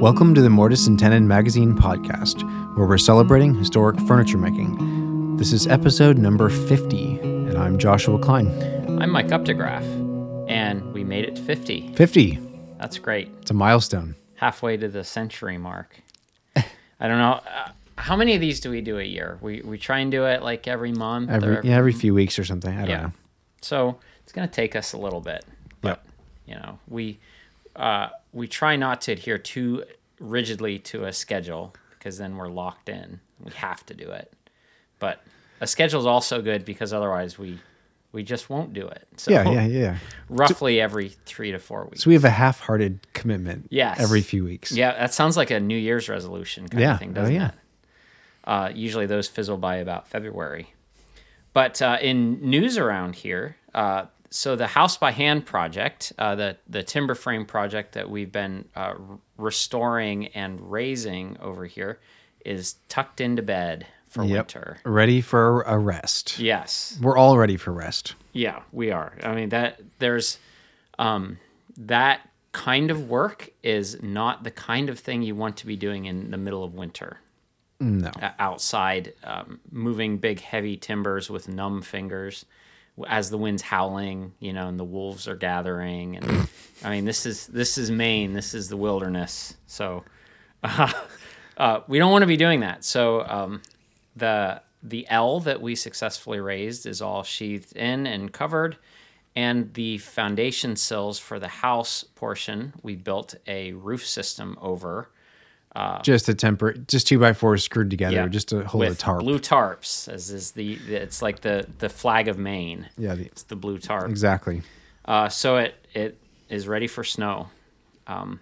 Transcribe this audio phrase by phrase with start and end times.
[0.00, 2.44] Welcome to the Mortise and Tenon Magazine podcast,
[2.76, 5.36] where we're celebrating historic furniture making.
[5.36, 8.46] This is episode number 50, and I'm Joshua Klein.
[9.02, 9.82] I'm Mike Updegraff,
[10.48, 11.94] and we made it to 50.
[11.96, 12.38] 50,
[12.78, 13.28] That's great.
[13.42, 14.14] it's a milestone.
[14.36, 15.96] Halfway to the century mark.
[16.54, 16.62] I
[17.00, 17.40] don't know.
[17.44, 19.36] Uh, how many of these do we do a year?
[19.40, 21.28] We, we try and do it like every month.
[21.28, 22.72] Every, or yeah, every few weeks or something.
[22.72, 23.02] I don't yeah.
[23.02, 23.12] know.
[23.62, 25.44] So it's going to take us a little bit.
[25.80, 26.04] But,
[26.46, 27.18] you know, we,
[27.74, 29.84] uh, we try not to adhere too
[30.20, 33.20] rigidly to a schedule because then we're locked in.
[33.40, 34.32] We have to do it.
[34.98, 35.22] But
[35.60, 37.58] a schedule is also good because otherwise we
[38.10, 39.06] we just won't do it.
[39.16, 39.96] So Yeah, yeah, yeah.
[40.30, 42.02] roughly every three to four weeks.
[42.04, 44.00] So we have a half hearted commitment Yes.
[44.00, 44.72] every few weeks.
[44.72, 46.92] Yeah, that sounds like a New Year's resolution kind Yeah.
[46.94, 47.48] of thing, Oh, doesn't yeah.
[47.48, 47.54] it?
[48.44, 50.72] Uh, usually those fizzle by about February.
[51.52, 56.56] But uh, in news around here, uh, so the House by Hand project, uh, the
[56.68, 58.94] the timber frame project that we've been uh,
[59.36, 61.98] restoring and raising over here,
[62.44, 64.32] is tucked into bed for Yep.
[64.32, 64.78] winter.
[64.84, 66.38] Ready for a rest.
[66.38, 68.14] Yes, We're all ready for rest.
[68.32, 69.12] yeah, we are.
[69.22, 70.38] I mean that there's
[70.98, 71.38] um,
[71.76, 72.20] that
[72.52, 76.30] kind of work is not the kind of thing you want to be doing in
[76.30, 77.18] the middle of winter.
[77.80, 78.10] No.
[78.40, 82.44] outside, um, moving big heavy timbers with numb fingers
[83.06, 86.16] as the wind's howling, you know, and the wolves are gathering.
[86.16, 86.48] And
[86.82, 88.32] I mean, this is this is Maine.
[88.32, 89.54] This is the wilderness.
[89.66, 90.04] So
[90.62, 90.92] uh,
[91.56, 92.84] uh, we don't want to be doing that.
[92.84, 93.62] So um,
[94.16, 98.76] the the L that we successfully raised is all sheathed in and covered.
[99.36, 105.10] And the foundation sills for the house portion, we built a roof system over.
[106.02, 109.20] Just a temper, just two by fours screwed together, Yeah, just to hold a tarp.
[109.20, 112.88] Blue tarps, as is the it's like the the flag of Maine.
[112.96, 114.08] Yeah, the- it's the blue tarp.
[114.10, 114.62] exactly.
[115.04, 116.18] Uh, so it it
[116.48, 117.48] is ready for snow,
[118.06, 118.40] um,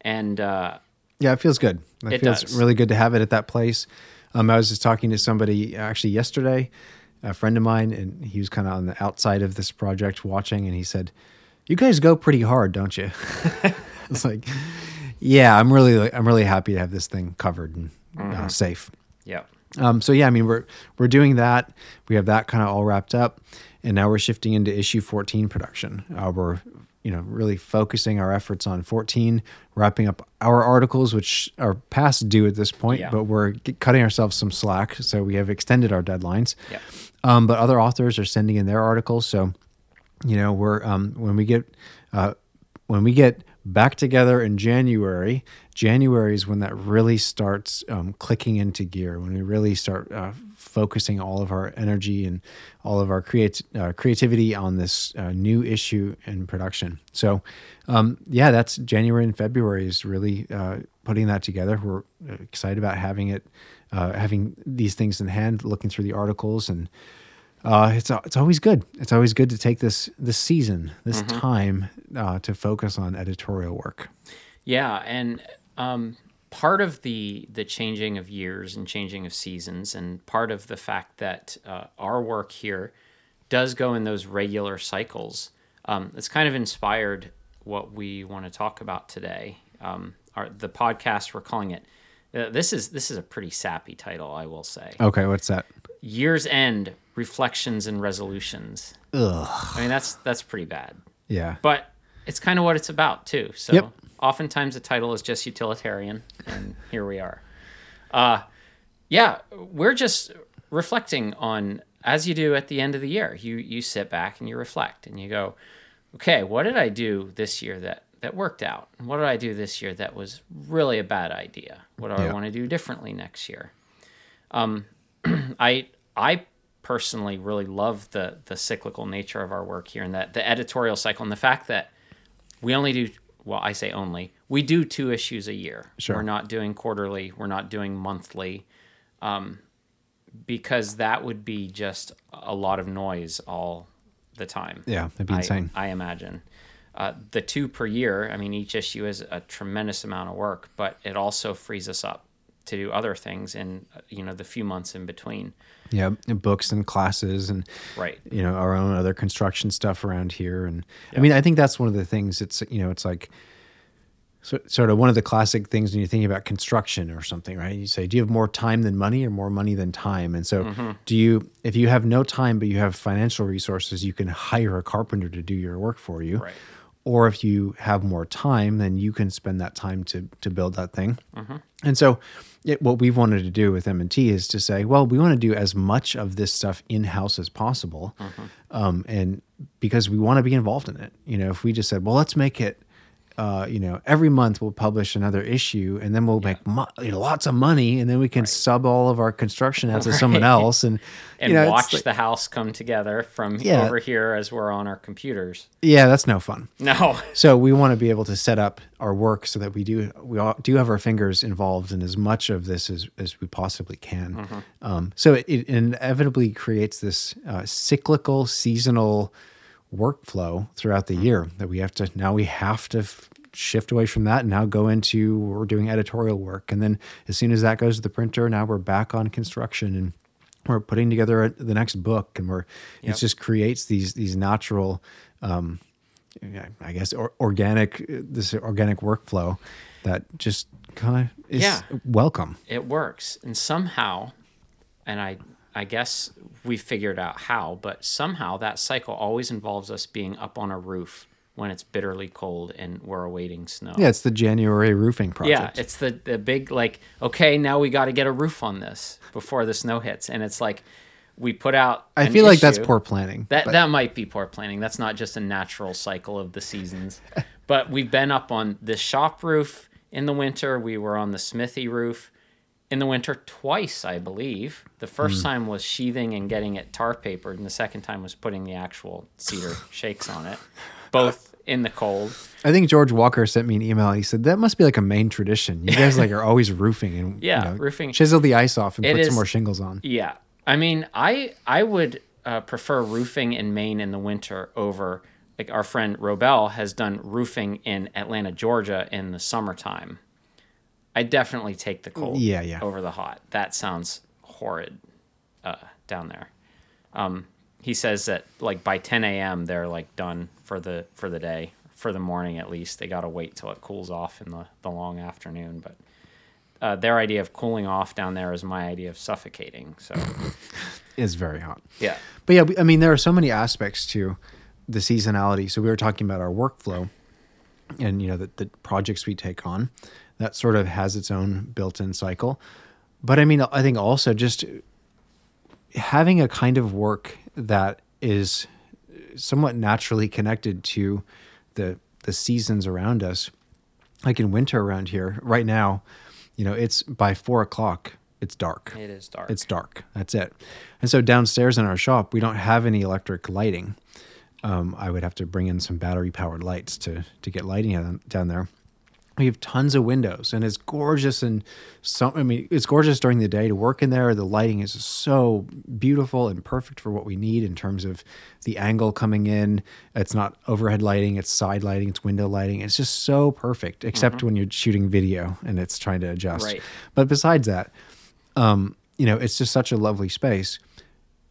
[0.00, 0.78] and uh,
[1.20, 1.80] Yeah, it feels good.
[2.04, 2.54] It, It feels does.
[2.56, 3.86] really good to have it at that place.
[4.34, 6.70] Um, I was just talking to somebody actually yesterday,
[7.22, 10.24] a friend of mine, and he was kind of on the outside of this project
[10.24, 11.10] watching, and he said,
[11.66, 13.10] "You guys go pretty hard, don't you?"
[14.10, 14.44] it's like,
[15.20, 18.32] yeah, I'm really, I'm really happy to have this thing covered and Mm-hmm.
[18.44, 18.90] uh, safe.
[19.24, 19.42] yeah,
[19.76, 20.64] Um, so yeah, I mean we're
[20.96, 21.70] we're doing that.
[22.08, 23.40] We have that kind of all wrapped up,
[23.84, 26.02] and now we're shifting into issue 14 production.
[26.16, 26.58] Uh, we're
[27.04, 29.40] you know really focusing our efforts on 14,
[29.76, 33.10] wrapping up our articles, which are past due at this point, Yeah.
[33.10, 36.54] but we're cutting ourselves some slack, so we have extended our deadlines.
[36.72, 36.78] yeah,
[37.22, 39.52] Um, but other authors are sending in their articles, so
[40.26, 41.64] you know we're um, when we get
[42.12, 42.34] uh,
[42.88, 45.44] when we get back together in January.
[45.74, 49.20] January is when that really starts um, clicking into gear.
[49.20, 52.40] When we really start uh, focusing all of our energy and
[52.84, 53.24] all of our
[53.74, 56.98] uh, creativity on this uh, new issue in production.
[57.12, 57.42] So,
[57.86, 61.80] um, yeah, that's January and February is really uh, putting that together.
[61.82, 62.02] We're
[62.42, 63.46] excited about having it,
[63.92, 66.88] uh, having these things in hand, looking through the articles and
[67.64, 68.84] uh, it's it's always good.
[68.98, 73.76] It's always good to take this this season, this time uh, to focus on editorial
[73.76, 74.08] work.
[74.64, 75.02] yeah.
[75.04, 75.42] And
[75.76, 76.16] um,
[76.50, 80.76] part of the the changing of years and changing of seasons, and part of the
[80.76, 82.92] fact that uh, our work here
[83.48, 85.50] does go in those regular cycles.
[85.84, 87.32] Um, it's kind of inspired
[87.64, 89.58] what we want to talk about today.
[89.80, 91.84] Um, our, the podcast we're calling it.
[92.34, 94.92] Uh, this is this is a pretty sappy title, I will say.
[95.00, 95.66] Okay, what's that?
[96.00, 98.94] Year's End Reflections and Resolutions.
[99.12, 99.48] Ugh.
[99.76, 100.94] I mean, that's that's pretty bad,
[101.26, 101.56] Yeah.
[101.62, 101.92] but
[102.26, 103.50] it's kind of what it's about too.
[103.56, 103.90] So Yep.
[104.20, 107.42] oftentimes the title is just utilitarian, and here we are.
[108.12, 108.42] Uh,
[109.08, 110.32] yeah, we're just
[110.70, 113.34] reflecting on as you do at the end of the year.
[113.38, 115.54] You you sit back and you reflect and you go,
[116.14, 118.88] okay, what did I do this year that that worked out?
[119.02, 121.82] What did I do this year that was really a bad idea?
[121.98, 122.30] What do Yeah.
[122.30, 123.72] I want to do differently next year?
[124.52, 124.84] Um,
[125.58, 126.44] I I
[126.88, 130.96] personally really love the the cyclical nature of our work here and that the editorial
[130.96, 131.90] cycle and the fact that
[132.62, 133.10] we only do
[133.44, 135.92] well I say only we do two issues a year.
[135.98, 136.16] Sure.
[136.16, 137.30] We're not doing quarterly.
[137.36, 138.64] We're not doing monthly.
[139.20, 139.58] Um,
[140.46, 143.86] because that would be just a lot of noise all
[144.38, 144.82] the time.
[144.86, 145.70] Yeah, that'd be I- insane.
[145.74, 146.40] I imagine.
[146.94, 150.70] Uh, the two per year, I mean, each issue is a tremendous amount of work,
[150.76, 152.24] but it also frees us up
[152.68, 155.52] to do other things in, you know, the few months in between.
[155.90, 157.66] Yeah, and books and classes and
[157.96, 158.18] Right.
[158.30, 160.64] you know our own other construction stuff around here.
[160.66, 160.84] And
[161.16, 162.40] I mean, I think that's one of the things.
[162.40, 163.30] It's you know, it's like
[164.42, 167.58] so, sort of one of the classic things when you're thinking about construction or something,
[167.58, 167.74] right?
[167.74, 170.34] You say, do you have more time than money or more money than time?
[170.34, 170.90] And so, Mm-hmm.
[171.06, 174.78] do you, if you have no time but you have financial resources, you can hire
[174.78, 176.38] a carpenter to do your work for you.
[176.38, 176.54] Right.
[177.04, 180.74] or if you have more time, then you can spend that time to to build
[180.74, 181.18] that thing.
[181.34, 181.56] Mm-hmm.
[181.82, 182.18] And so,
[182.64, 185.18] it, what we've wanted to do with M and T is to say, well, we
[185.18, 188.42] want to do as much of this stuff in house as possible, Mm-hmm.
[188.70, 189.42] um, and
[189.80, 191.12] because we want to be involved in it.
[191.26, 192.82] You know, if we just said, well, let's make it.
[193.38, 197.12] Uh, you know, every month we'll publish another issue, and then we'll make mo- you
[197.12, 200.12] know, lots of money, and then we can sub all of our construction out to
[200.12, 200.98] someone else, and
[201.38, 203.84] and you know, watch like- the house come together from Yeah.
[203.86, 205.68] over here as we're on our computers.
[205.82, 206.66] yeah, that's no fun.
[206.80, 209.84] No, So we want to be able to set up our work so that we
[209.84, 213.40] do we all, do have our fingers involved in as much of this as, as
[213.40, 214.48] we possibly can.
[214.82, 219.32] Um, so it, it inevitably creates this uh, cyclical, seasonal
[219.96, 223.02] workflow throughout the year that we have to now we have to
[223.54, 226.98] shift away from that and now go into we're doing editorial work and then
[227.28, 230.12] as soon as that goes to the printer now we're back on construction and
[230.66, 232.64] we're putting together a, the next book and we're
[233.02, 233.14] Yep.
[233.14, 235.02] it just creates these these natural
[235.42, 235.78] um,
[236.80, 239.58] I guess or, organic this organic workflow
[240.04, 241.80] that just kind of is Yeah.
[242.04, 242.56] welcome.
[242.68, 244.32] it works and somehow
[245.06, 245.38] and i
[245.74, 246.32] i guess
[246.64, 250.78] we figured out how but somehow that cycle always involves us being up on a
[250.78, 251.26] roof
[251.58, 255.76] when it's bitterly cold and we're awaiting snow Yeah, it's the January roofing project.
[255.76, 258.80] yeah it's the the big like okay now we got to get a roof on
[258.80, 260.82] this before the snow hits and it's like
[261.36, 263.46] we put out I feel like that's poor planning.
[263.48, 264.80] That but- that might be poor planning.
[264.80, 267.20] That's not just a natural cycle of the seasons.
[267.68, 270.80] but we've been up on the shop roof in the winter.
[270.80, 272.32] We were on the smithy roof
[272.90, 274.84] in the winter twice, I believe.
[274.98, 275.42] The first Hmm.
[275.48, 278.74] time was sheathing and getting it tar papered, and the second time was putting the
[278.74, 280.58] actual cedar shakes on it.
[281.12, 282.36] Both in the cold.
[282.64, 284.10] I think George Walker sent me an email.
[284.12, 285.86] He said that must be like a Maine tradition.
[285.86, 288.12] You guys like are always roofing and Yeah, you know, roofing.
[288.12, 290.00] chisel the ice off and It put is- some more shingles on.
[290.02, 290.32] Yeah,
[290.66, 295.22] I mean, I I would uh, prefer roofing in Maine in the winter over
[295.58, 300.18] like our friend Robel has done roofing in Atlanta, Georgia in the summertime.
[301.16, 302.78] I definitely take the cold Yeah, yeah.
[302.80, 303.40] over the hot.
[303.50, 304.98] That sounds horrid
[305.64, 305.74] uh,
[306.06, 306.50] down there.
[307.12, 307.46] Um,
[307.88, 309.64] he says that like by 10 a.m.
[309.64, 312.98] they're like done for the for the day for the morning at least.
[312.98, 315.96] They got to wait till it cools off in the the long afternoon, but.
[316.80, 319.96] Uh, their idea of cooling off down there is my idea of suffocating.
[319.98, 320.14] So,
[321.16, 321.82] It's very hot.
[321.98, 324.36] yeah, But yeah, I mean, there are so many aspects to
[324.88, 325.68] the seasonality.
[325.68, 327.10] So we were talking about our workflow
[327.98, 329.90] and, you know, the, the projects we take on.
[330.36, 332.60] That sort of has its own built in cycle.
[333.24, 334.64] But I mean, I think also just
[335.96, 338.66] having a kind of work that is
[339.36, 341.22] somewhat naturally connected to
[341.74, 343.50] the the seasons around us.
[344.24, 346.02] Like in winter around here, right now,
[346.56, 348.94] you know, it's by four o'clock, it's dark.
[348.98, 349.50] it is dark.
[349.50, 350.04] It's dark.
[350.14, 350.52] That's it.
[351.00, 353.94] And so downstairs in our shop, we don't have any electric lighting.
[354.64, 357.92] Um, I would have to bring in some battery powered lights to to get lighting
[357.92, 358.68] down, down there.
[359.38, 361.42] We have tons of windows, and it's gorgeous.
[361.42, 361.64] And
[362.02, 364.34] some, I mean, it's gorgeous during the day to work in there.
[364.34, 365.66] The lighting is so
[365.98, 368.24] beautiful and perfect for what we need in terms of
[368.64, 369.82] the angle coming in.
[370.14, 372.80] It's not overhead lighting; it's side lighting, it's window lighting.
[372.80, 376.66] It's just so perfect, except when you're shooting video and it's trying to adjust.
[376.66, 376.82] Right.
[377.14, 377.92] But besides that,
[378.56, 380.78] um, you know, it's just such a lovely space.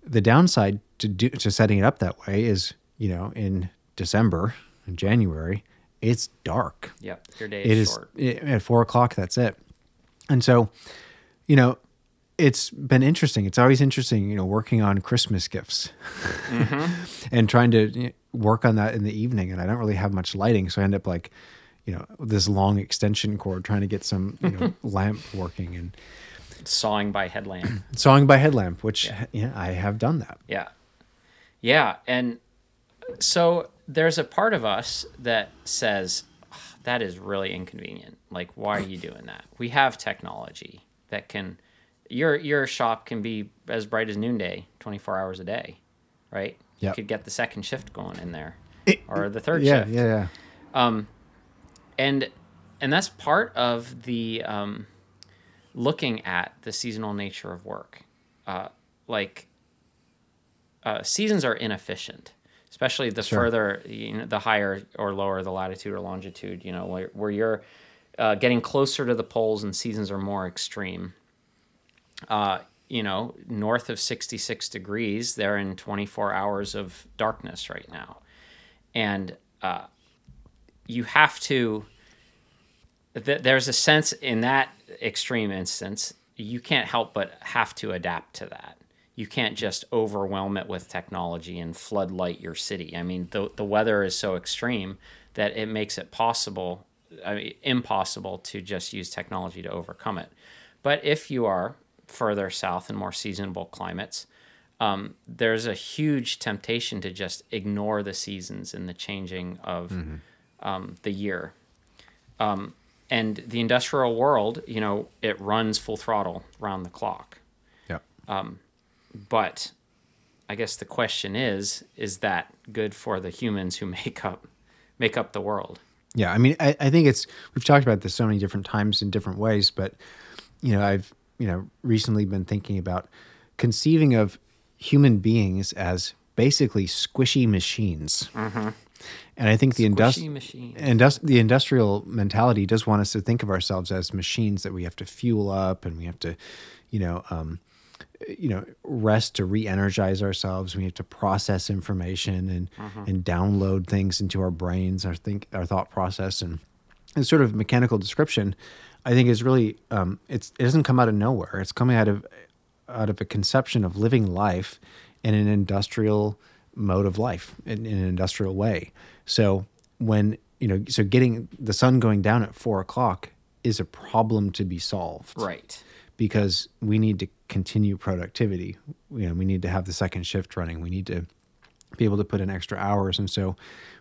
[0.03, 4.55] The downside to do to setting it up that way is, you know, in December
[4.85, 5.63] and January,
[6.01, 6.91] it's dark.
[7.01, 8.09] Yep, your day It is is short.
[8.19, 9.15] i- at four o'clock.
[9.15, 9.55] That's it.
[10.29, 10.69] And so,
[11.47, 11.77] you know,
[12.37, 13.45] it's been interesting.
[13.45, 15.89] It's always interesting, you know, working on Christmas gifts
[16.49, 17.27] mm-hmm.
[17.35, 19.51] and trying to work on that in the evening.
[19.51, 21.31] And I don't really have much lighting, so I end up like,
[21.85, 25.97] you know, this long extension cord trying to get some you know lamp working and
[26.65, 27.83] Sawing by headlamp.
[27.95, 30.37] sawing by headlamp, which yeah, I have done that.
[30.47, 30.67] Yeah.
[31.61, 31.95] Yeah.
[32.07, 32.39] And
[33.19, 38.17] so there's a part of us that says, "Ah, that is really inconvenient.
[38.29, 39.45] Like, why are you doing that?
[39.57, 41.59] We have technology that can,
[42.09, 45.79] your, your shop can be as bright as noonday, 24 hours a day,
[46.31, 46.57] right?
[46.79, 48.57] You could get the second shift going in there
[49.07, 49.89] or the third Yeah, shift.
[49.95, 50.27] yeah, yeah.
[50.73, 51.07] um,
[51.97, 52.29] and
[52.79, 54.85] and that's part of the um,
[55.73, 58.01] looking at the seasonal nature of work.
[58.45, 58.67] Uh,
[59.07, 59.47] like
[60.83, 62.33] uh, seasons are inefficient,
[62.69, 63.39] especially the Sure.
[63.39, 66.63] further you know, the higher or lower the latitude or longitude.
[66.65, 67.61] You know where, where you're
[68.17, 71.13] uh, getting closer to the poles and seasons are more extreme.
[72.27, 72.59] Uh,
[72.89, 78.19] you know, north of 66 degrees, they're in 24 hours of darkness right now.
[78.95, 79.85] And uh,
[80.87, 81.85] you have to
[83.25, 84.69] th- there's a sense in that
[85.01, 88.77] extreme instance you can't help but have to adapt to that
[89.17, 93.65] you can't just overwhelm it with technology and floodlight your city i mean the, the
[93.65, 94.97] weather is so extreme
[95.37, 96.85] that it makes it possible,
[97.23, 100.29] I mean, impossible to just use technology to overcome it.
[100.81, 101.75] But if you are
[102.07, 104.25] further south in more seasonable climates,
[104.79, 109.91] um, there's a huge temptation to just ignore the seasons and the changing of
[110.61, 111.53] um, the year.
[112.39, 112.73] Um,
[113.11, 117.37] and the industrial world, you know, it runs full throttle around the clock.
[117.87, 117.99] Yeah.
[119.29, 119.71] But
[120.49, 124.47] I guess the question is, is that good for the humans who make up
[124.99, 125.79] make up the world?
[126.15, 129.01] Yeah, I mean, I, I think it's we've talked about this so many different times
[129.01, 129.93] in different ways, but
[130.61, 133.07] you know, I've you know recently been thinking about
[133.57, 134.39] conceiving of
[134.77, 138.29] human beings as basically squishy machines,
[139.35, 143.43] and I think the Squishy industry indus- the industrial mentality does want us to think
[143.43, 146.35] of ourselves as machines that we have to fuel up and we have to,
[146.89, 147.59] you know, um,
[148.27, 150.75] you know, rest to re-energize ourselves.
[150.75, 152.69] We have to process information and
[153.07, 156.59] and download things into our brains, our think, our thought process, and
[157.15, 158.55] and sort of mechanical description.
[159.05, 161.59] I think is really um, it's it doesn't come out of nowhere.
[161.59, 162.25] It's coming out of
[162.89, 164.79] out of a conception of living life
[165.23, 166.39] in an industrial
[166.75, 168.91] mode of life in, in an industrial way.
[169.25, 169.65] So
[169.97, 173.29] when you know, so getting the sun going down at four o'clock
[173.63, 175.83] is a problem to be solved, Right.
[176.15, 178.77] Because we need to continue productivity.
[179.15, 180.81] You know, we need to have the second shift running.
[180.81, 181.25] We need to
[181.97, 183.55] be able to put in extra hours, and so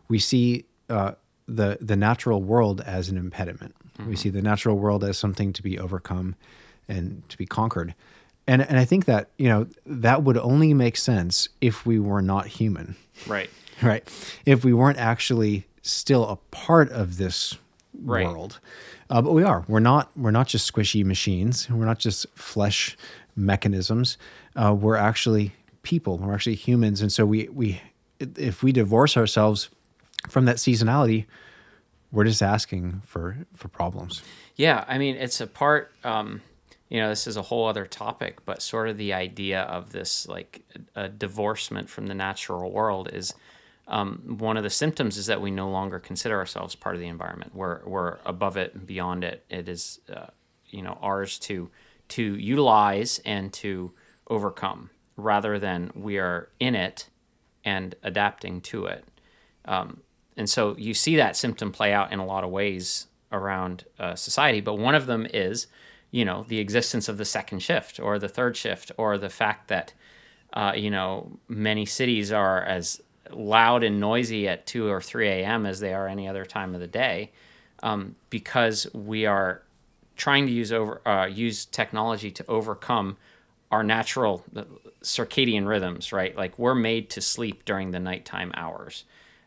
[0.09, 1.13] we see uh,
[1.47, 3.75] the the natural world as an impediment.
[4.07, 6.35] We see the natural world as something to be overcome
[6.89, 7.95] and to be conquered.
[8.47, 12.23] And and I think that you know that would only make sense if we were
[12.23, 13.49] not human, Right.
[13.83, 14.07] right?
[14.45, 17.57] If we weren't actually still a part of this
[17.99, 18.27] Right.
[18.27, 18.61] world.
[19.09, 19.65] Uh, but we are.
[19.69, 20.11] We're not.
[20.19, 21.71] We're not just squishy machines.
[21.71, 22.97] We're not just flesh
[23.37, 24.19] mechanisms.
[24.55, 25.53] Uh, we're actually
[25.83, 26.19] people.
[26.19, 27.01] We're actually humans.
[27.01, 27.81] And so we we
[28.19, 29.69] if we divorce ourselves
[30.29, 31.27] from that seasonality,
[32.11, 34.23] we're just asking for for problems.
[34.57, 35.93] Yeah, I mean, it's a part.
[36.03, 36.41] Um,
[36.89, 40.29] you know, this is a whole other topic, but sort of the idea of this
[40.29, 40.63] like
[40.95, 43.35] a divorcement from the natural world is
[43.89, 47.09] um, one of the symptoms is that we no longer consider ourselves part of the
[47.09, 47.55] environment.
[47.55, 49.45] We're we're above it and beyond it.
[49.49, 50.27] It is, uh,
[50.67, 51.71] you know, ours to
[52.09, 53.93] to utilize and to
[54.29, 57.09] overcome, rather than we are in it
[57.65, 59.05] and adapting to it.
[59.65, 60.03] Um,
[60.37, 64.15] and so you see that symptom play out in a lot of ways around uh,
[64.15, 64.61] society.
[64.61, 65.67] But one of them is,
[66.11, 69.69] you know, the existence of the second shift or the third shift, or the fact
[69.69, 69.93] that,
[70.53, 73.01] uh, you know, many cities are as
[73.33, 75.67] loud and noisy at 2 or 3 a.m.
[75.67, 77.33] as they are any other time of the day
[77.83, 79.63] um, because we are
[80.17, 83.17] trying to use over uh, use technology to overcome
[83.71, 84.45] our natural
[85.03, 86.37] circadian rhythms, right?
[86.37, 89.05] Like we're made to sleep during the nighttime hours.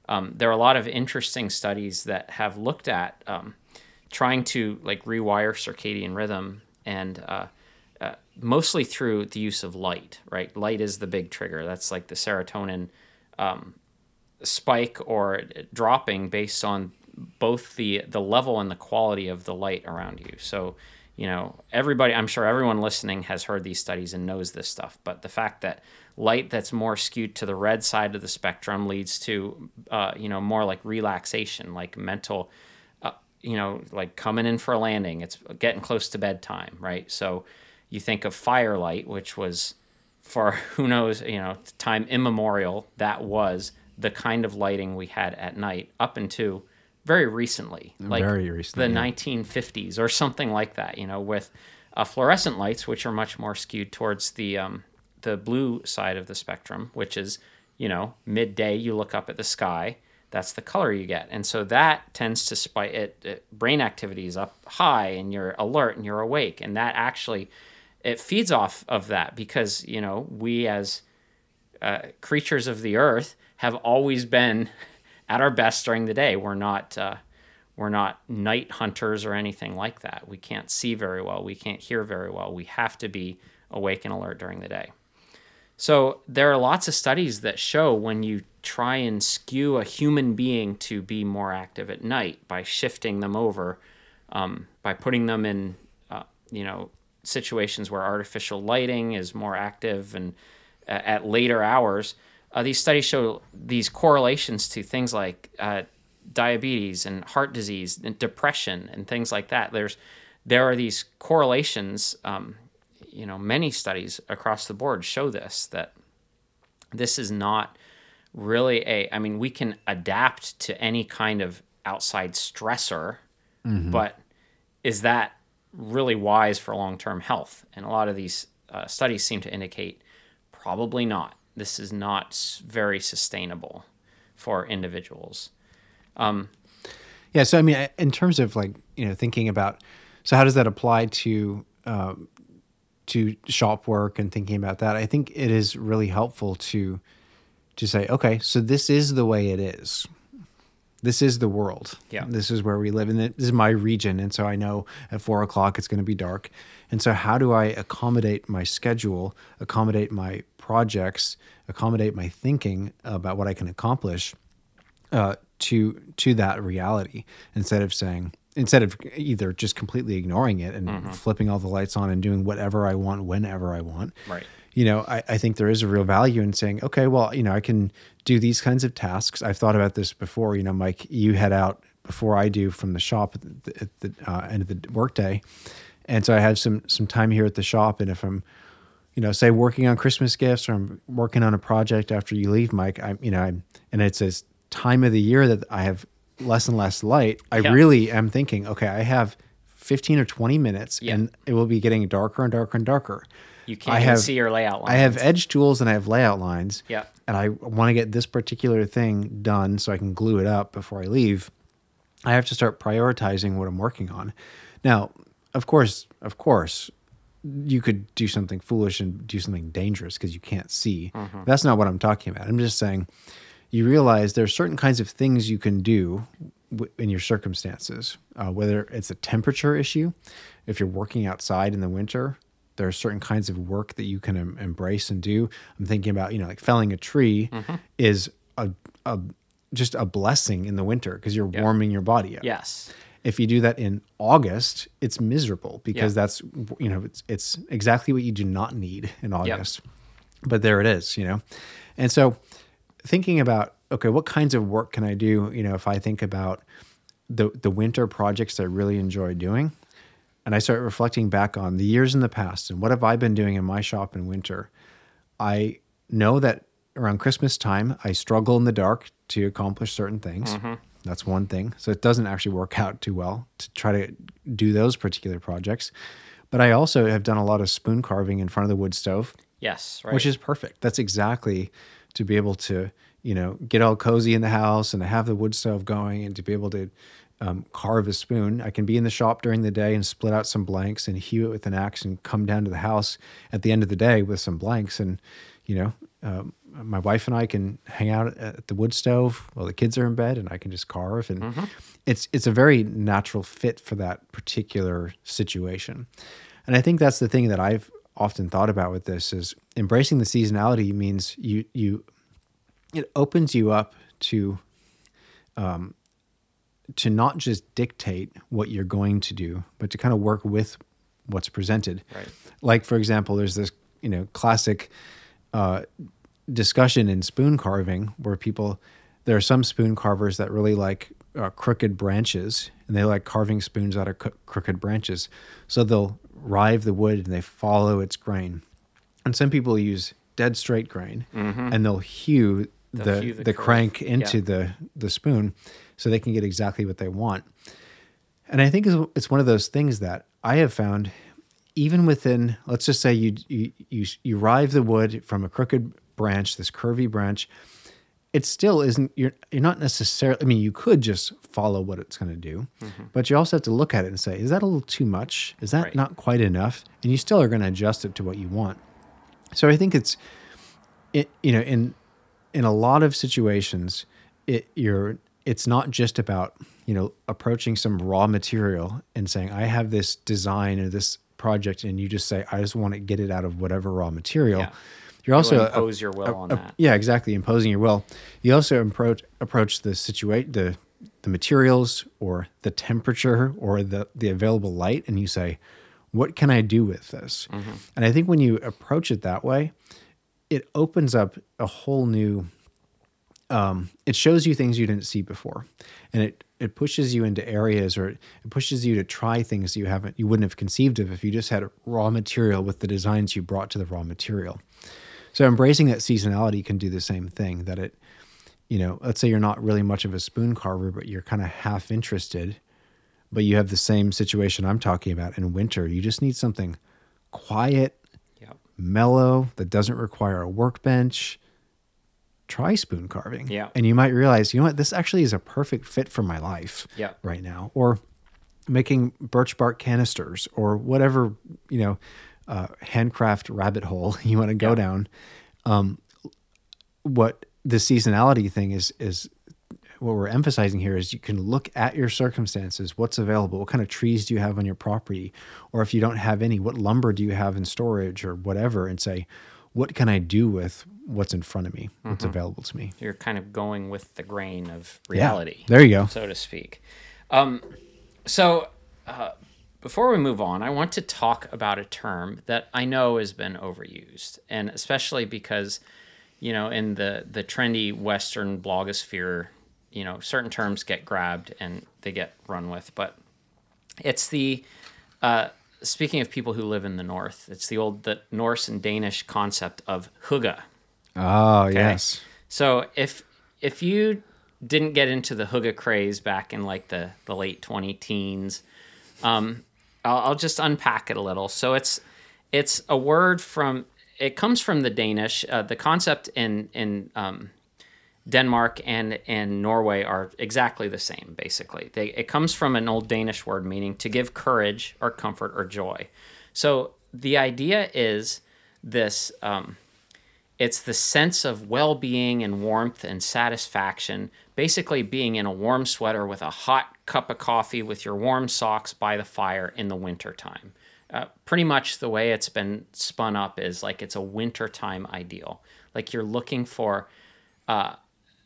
[0.07, 3.55] Um, there are a lot of interesting studies that have looked at um,
[4.11, 7.47] trying to like rewire circadian rhythm and uh,
[8.01, 10.55] uh, mostly through the use of light, right?
[10.57, 11.65] Light is the big trigger.
[11.65, 12.89] That's like the serotonin
[13.37, 13.75] um,
[14.41, 16.91] spike or dropping based on
[17.39, 20.37] both the the level and the quality of the light around you.
[20.37, 20.75] So,
[21.15, 24.97] you know, everybody, I'm sure everyone listening has heard these studies and knows this stuff.
[25.03, 25.83] But the fact that
[26.17, 30.29] light that's more skewed to the red side of the spectrum leads to, uh, you
[30.29, 32.51] know, more like relaxation, like mental,
[33.01, 33.11] uh,
[33.41, 35.21] you know, like coming in for a landing.
[35.21, 37.09] It's getting close to bedtime, right?
[37.11, 37.45] So,
[37.89, 39.75] you think of firelight, which was
[40.21, 45.33] for who knows, you know, time immemorial, that was the kind of lighting we had
[45.33, 46.63] at night up into
[47.09, 49.07] very recently, like Very recently, the yeah.
[49.07, 50.99] 1950s or something like that.
[50.99, 51.49] You know, with
[51.97, 54.83] uh, fluorescent lights, which are much more skewed towards the um,
[55.23, 57.39] the blue side of the spectrum, which is
[57.79, 58.75] you know midday.
[58.75, 59.97] You look up at the sky,
[60.29, 63.45] that's the color you get, and so that tends to spike it, it.
[63.51, 67.49] Brain activity is up high, and you're alert and you're awake, and that actually
[68.03, 71.01] it feeds off of that because you know we as
[71.81, 74.69] uh, creatures of the earth have always been
[75.29, 76.35] at our best during the day.
[76.35, 77.15] We're not uh,
[77.77, 80.27] we're not night hunters or anything like that.
[80.27, 81.43] We can't see very well.
[81.43, 82.53] We can't hear very well.
[82.53, 83.39] We have to be
[83.71, 84.91] awake and alert during the day.
[85.77, 90.33] So there are lots of studies that show when you try and skew a human
[90.33, 93.79] being to be more active at night by shifting them over,
[94.33, 95.77] um, by putting them in,
[96.11, 96.89] uh, you know,
[97.23, 100.33] situations where artificial lighting is more active and
[100.85, 102.15] uh, at later hours,
[102.51, 105.83] uh, these studies show these correlations to things like uh,
[106.33, 109.71] diabetes and heart disease and depression and things like that.
[109.71, 109.97] There's
[110.45, 112.15] there are these correlations.
[112.23, 112.55] Um,
[113.11, 115.93] you know, many studies across the board show this that
[116.91, 117.77] this is not
[118.33, 119.09] really a.
[119.11, 123.17] I mean, we can adapt to any kind of outside stressor,
[123.65, 123.91] Mm-hmm.
[123.91, 124.17] but
[124.85, 125.33] is that
[125.73, 127.65] really wise for long term health?
[127.73, 130.01] And a lot of these uh, studies seem to indicate
[130.51, 131.35] probably not.
[131.55, 133.85] This is not very sustainable
[134.35, 135.49] for individuals.
[137.33, 137.43] Yeah.
[137.43, 139.81] So I mean, in terms of like you know thinking about,
[140.23, 142.27] so how does that apply to um,
[143.07, 144.95] to shop work and thinking about that?
[144.95, 146.99] I think it is really helpful to
[147.75, 150.05] to say, okay, so this is the way it is.
[151.01, 151.97] This is the world.
[152.09, 152.25] Yeah.
[152.27, 155.21] This is where we live, and this is my region, and so I know at
[155.21, 156.49] four o'clock it's going to be dark.
[156.91, 161.35] And so, how do I accommodate my schedule, accommodate my projects,
[161.67, 164.35] accommodate my thinking about what I can accomplish?
[165.11, 167.23] uh, to to that reality
[167.55, 171.11] instead of saying instead of either just completely ignoring it and Mm-hmm.
[171.23, 174.13] flipping all the lights on and doing whatever I want whenever I want.
[174.27, 174.43] Right.
[174.75, 177.41] You know, I, I think there is a real value in saying, okay, well, you
[177.41, 177.91] know, I can
[178.23, 179.41] do these kinds of tasks.
[179.41, 180.55] I've thought about this before.
[180.55, 183.89] You know, Mike, you head out before I do from the shop at the, at
[184.01, 185.41] the uh, end of the workday,
[186.05, 187.99] and so I have some some time here at the shop.
[188.01, 188.43] And if I'm
[189.19, 192.49] you know, say working on Christmas gifts or I'm working on a project after you
[192.51, 195.81] leave, Mike, I'm, you know, I'm, and it's this time of the year that I
[195.83, 196.05] have
[196.39, 197.41] less and less light.
[197.51, 197.73] I Yeah.
[197.73, 199.35] really am thinking, okay, I have
[199.75, 201.15] 15 or 20 minutes Yeah.
[201.15, 203.25] and it will be getting darker and darker and darker.
[203.65, 204.91] You can't I have- see your layout lines.
[204.91, 206.81] I have edge tools and I have layout lines.
[206.87, 207.03] Yeah.
[207.27, 210.71] And I want to get this particular thing done so I can glue it up
[210.71, 211.51] before I leave.
[212.23, 214.31] I have to start prioritizing what I'm working on.
[214.81, 215.11] Now,
[215.53, 216.89] of course, of course,
[217.43, 221.11] you could do something foolish and do something dangerous because you can't see.
[221.45, 222.47] That's not what I'm talking about.
[222.47, 223.07] I'm just saying
[223.71, 226.25] you realize there are certain kinds of things you can do
[226.71, 230.11] w- in your circumstances, uh, whether it's a temperature issue,
[230.67, 232.37] if you're working outside in the winter,
[232.77, 235.49] there are certain kinds of work that you can em- embrace and do.
[235.77, 237.49] I'm thinking about, you know, like felling a tree
[237.97, 238.71] is a,
[239.05, 239.19] a
[239.73, 242.43] just a blessing in the winter because you're warming your body up.
[242.43, 242.91] yes.
[243.23, 246.21] If you do that in August, it's miserable because Yeah.
[246.21, 246.41] that's
[246.79, 249.81] you know it's it's exactly what you do not need in August.
[250.43, 251.41] But there it is, you know.
[251.97, 252.37] And so
[253.05, 256.21] thinking about okay, what kinds of work can I do, you know, if I think
[256.21, 256.61] about
[257.29, 259.71] the the winter projects I really enjoy doing
[260.45, 263.15] and I start reflecting back on the years in the past and what have I
[263.17, 264.69] been doing in my shop in winter,
[265.39, 266.65] I know that
[266.95, 270.53] around Christmas time, I struggle in the dark to accomplish certain things.
[270.55, 270.73] Mm-hmm.
[271.03, 271.73] That's one thing.
[271.77, 274.15] So it doesn't actually work out too well to try to
[274.55, 275.91] do those particular projects.
[276.51, 278.93] But I also have done a lot of spoon carving in front of the wood
[278.93, 280.01] stove, Yes.
[280.03, 280.13] Right.
[280.13, 280.81] which is perfect.
[280.81, 281.71] That's exactly
[282.15, 282.89] to be able to,
[283.21, 286.25] you know, get all cozy in the house and to have the wood stove going
[286.25, 286.89] and to be able to
[287.41, 288.61] um, carve a spoon.
[288.61, 291.17] I can be in the shop during the day and split out some blanks and
[291.17, 293.17] hew it with an axe and come down to the house
[293.53, 294.99] at the end of the day with some blanks.
[294.99, 295.21] And,
[295.65, 299.65] you know, um, my wife and I can hang out at the wood stove while
[299.65, 301.29] the kids are in bed and I can just carve.
[301.29, 301.69] And
[302.05, 306.07] it's, it's a very natural fit for that particular situation.
[306.67, 307.89] And I think that's the thing that I've
[308.19, 312.03] often thought about with this is embracing the seasonality means you you
[312.93, 314.59] it opens you up to
[315.57, 315.93] um
[316.95, 320.75] to not just dictate what you're going to do, but to kind of work with
[321.27, 322.03] what's presented.
[322.13, 322.27] Right.
[322.61, 324.89] Like for example, there's this, you know, classic
[325.53, 325.83] uh
[326.53, 328.79] discussion in spoon carving where people
[329.25, 333.61] there are some spoon carvers that really like uh, crooked branches and they like carving
[333.61, 335.29] spoons out of cro- crooked branches.
[335.67, 338.63] So they'll rive the wood and they follow its grain.
[339.25, 343.53] And some people use dead straight grain and they'll hew the, They'll hew the, the
[343.53, 344.43] crank into Yeah.
[344.43, 345.53] the the spoon
[345.97, 347.43] so they can get exactly what they want.
[348.47, 351.11] And I think it's- it's one of those things that I have found,
[351.75, 355.93] even within, let's just say you you you, you rive the wood from a crooked
[356.19, 357.47] branch, this curvy branch,
[358.33, 359.11] it still isn't.
[359.15, 360.39] You're you're not necessarily.
[360.41, 363.03] I mean, you could just follow what it's going to do, mm-hmm.
[363.13, 365.05] but you also have to look at it and say, is that a little too
[365.05, 365.55] much?
[365.61, 365.95] Is that Right.
[365.95, 366.83] not quite enough?
[367.01, 368.77] And you still are going to adjust it to what you want.
[369.53, 370.17] So I think it's,
[371.13, 371.95] it you know in
[372.53, 374.05] in a lot of situations,
[374.45, 376.53] it you're it's not just about
[376.85, 381.83] you know approaching some raw material and saying I have this design or this project,
[381.83, 384.59] and you just say I just want to get it out of whatever raw material.
[384.59, 384.71] Yeah.
[385.25, 386.73] You're also You'll a- impose your will on a- that.
[386.77, 387.33] yeah, exactly.
[387.33, 388.05] Imposing your will.
[388.41, 390.77] You also approach approach the situate the
[391.21, 395.59] the materials or the temperature or the the available light, and you say,
[396.11, 397.71] "What can I do with this?" Mm-hmm.
[397.95, 399.71] And I think when you approach it that way,
[400.49, 402.47] it opens up a whole new.
[403.51, 405.65] Um, it shows you things you didn't see before,
[406.13, 408.19] and it it pushes you into areas or it
[408.51, 411.49] pushes you to try things you haven't you wouldn't have conceived of if you just
[411.49, 414.59] had raw material with the designs you brought to the raw material.
[415.39, 417.63] So embracing that seasonality can do the same thing.
[417.63, 417.97] That it
[418.67, 421.41] you know, let's say you're not really much of a spoon carver, but you're kind
[421.41, 422.57] of half interested,
[423.31, 425.87] but you have the same situation I'm talking about in winter.
[425.87, 426.75] You just need something
[427.31, 427.97] quiet,
[428.41, 428.57] Yep.
[428.77, 431.39] mellow, that doesn't require a workbench.
[432.49, 433.47] Try spoon carving.
[433.47, 433.69] Yeah.
[433.75, 436.37] And you might realize, you know what, this actually is a perfect fit for my
[436.37, 437.13] life Yeah.
[437.23, 437.71] right now.
[437.73, 437.97] Or
[438.67, 441.31] making birch bark canisters or whatever,
[441.69, 441.97] you know,
[442.49, 444.75] uh, handcraft rabbit hole you want to go Yeah.
[444.75, 445.07] down.
[445.65, 445.99] Um,
[447.03, 449.29] what the seasonality thing is, is
[449.99, 453.81] what we're emphasizing here is you can look at your circumstances, what's available, what kind
[453.81, 455.33] of trees do you have on your property,
[455.71, 458.87] or if you don't have any, what lumber do you have in storage or whatever,
[458.87, 459.27] and say,
[459.73, 462.93] what can I do with what's in front of me, what's available to me?
[462.99, 465.15] You're kind of going with the grain of Yeah.
[465.29, 465.65] reality.
[465.67, 466.05] There you go.
[466.07, 466.81] so to speak.
[467.29, 467.61] Um,
[468.25, 468.69] so,
[469.05, 469.31] uh,
[469.81, 473.33] before we move on, I want to talk about a term that I know has
[473.33, 475.79] been overused, and especially because,
[476.39, 479.47] you know, in the the trendy Western blogosphere,
[479.91, 482.93] you know, certain terms get grabbed and they get run with.
[482.95, 483.15] But
[484.03, 484.63] it's the
[485.21, 485.49] uh,
[485.81, 489.23] speaking of people who live in the North, it's the old the Norse and Danish
[489.23, 490.59] concept of hygge.
[491.15, 492.21] Oh, yes.
[492.49, 493.23] So if
[493.61, 494.23] if you
[494.65, 498.63] didn't get into the hygge craze back in like the the late twenty teens,
[499.23, 499.63] um,
[500.03, 501.47] I'll, I'll just unpack it a little.
[501.47, 502.01] So it's
[502.51, 503.85] it's a word from
[504.17, 505.45] it comes from the Danish.
[505.49, 507.51] Uh, the concept in in um,
[508.27, 511.35] Denmark and and Norway are exactly the same.
[511.37, 515.53] Basically, they, it comes from an old Danish word meaning to give courage or comfort
[515.55, 516.07] or joy.
[516.53, 518.41] So the idea is
[518.83, 519.31] this.
[519.41, 519.77] Um,
[520.57, 526.27] it's the sense of well-being and warmth and satisfaction basically being in a warm sweater
[526.27, 529.95] with a hot cup of coffee with your warm socks by the fire in the
[529.95, 530.73] wintertime
[531.13, 535.61] uh, pretty much the way it's been spun up is like it's a wintertime ideal
[535.95, 537.07] like you're looking for
[537.69, 537.93] uh,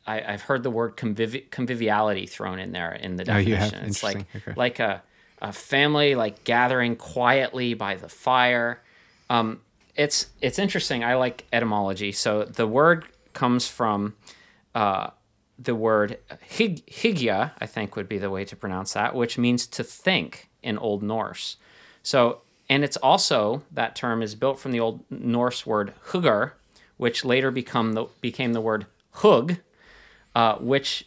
[0.05, 3.87] I, i've heard the word convivi- conviviality thrown in there in the Oh, definition have?
[3.87, 4.27] it's like.
[4.35, 4.53] Okay.
[4.55, 5.01] like a,
[5.41, 8.83] a family like gathering quietly by the fire
[9.31, 9.61] um,
[9.95, 11.03] it's it's interesting.
[11.03, 12.11] I like etymology.
[12.11, 14.15] So the word comes from
[14.75, 15.09] uh,
[15.57, 16.83] the word hig,
[17.27, 21.03] I think would be the way to pronounce that, which means to think in Old
[21.03, 21.57] Norse.
[22.01, 26.53] So and it's also that term is built from the Old Norse word hugger,
[26.97, 29.57] which later become the became the word hug,
[30.35, 31.05] uh, which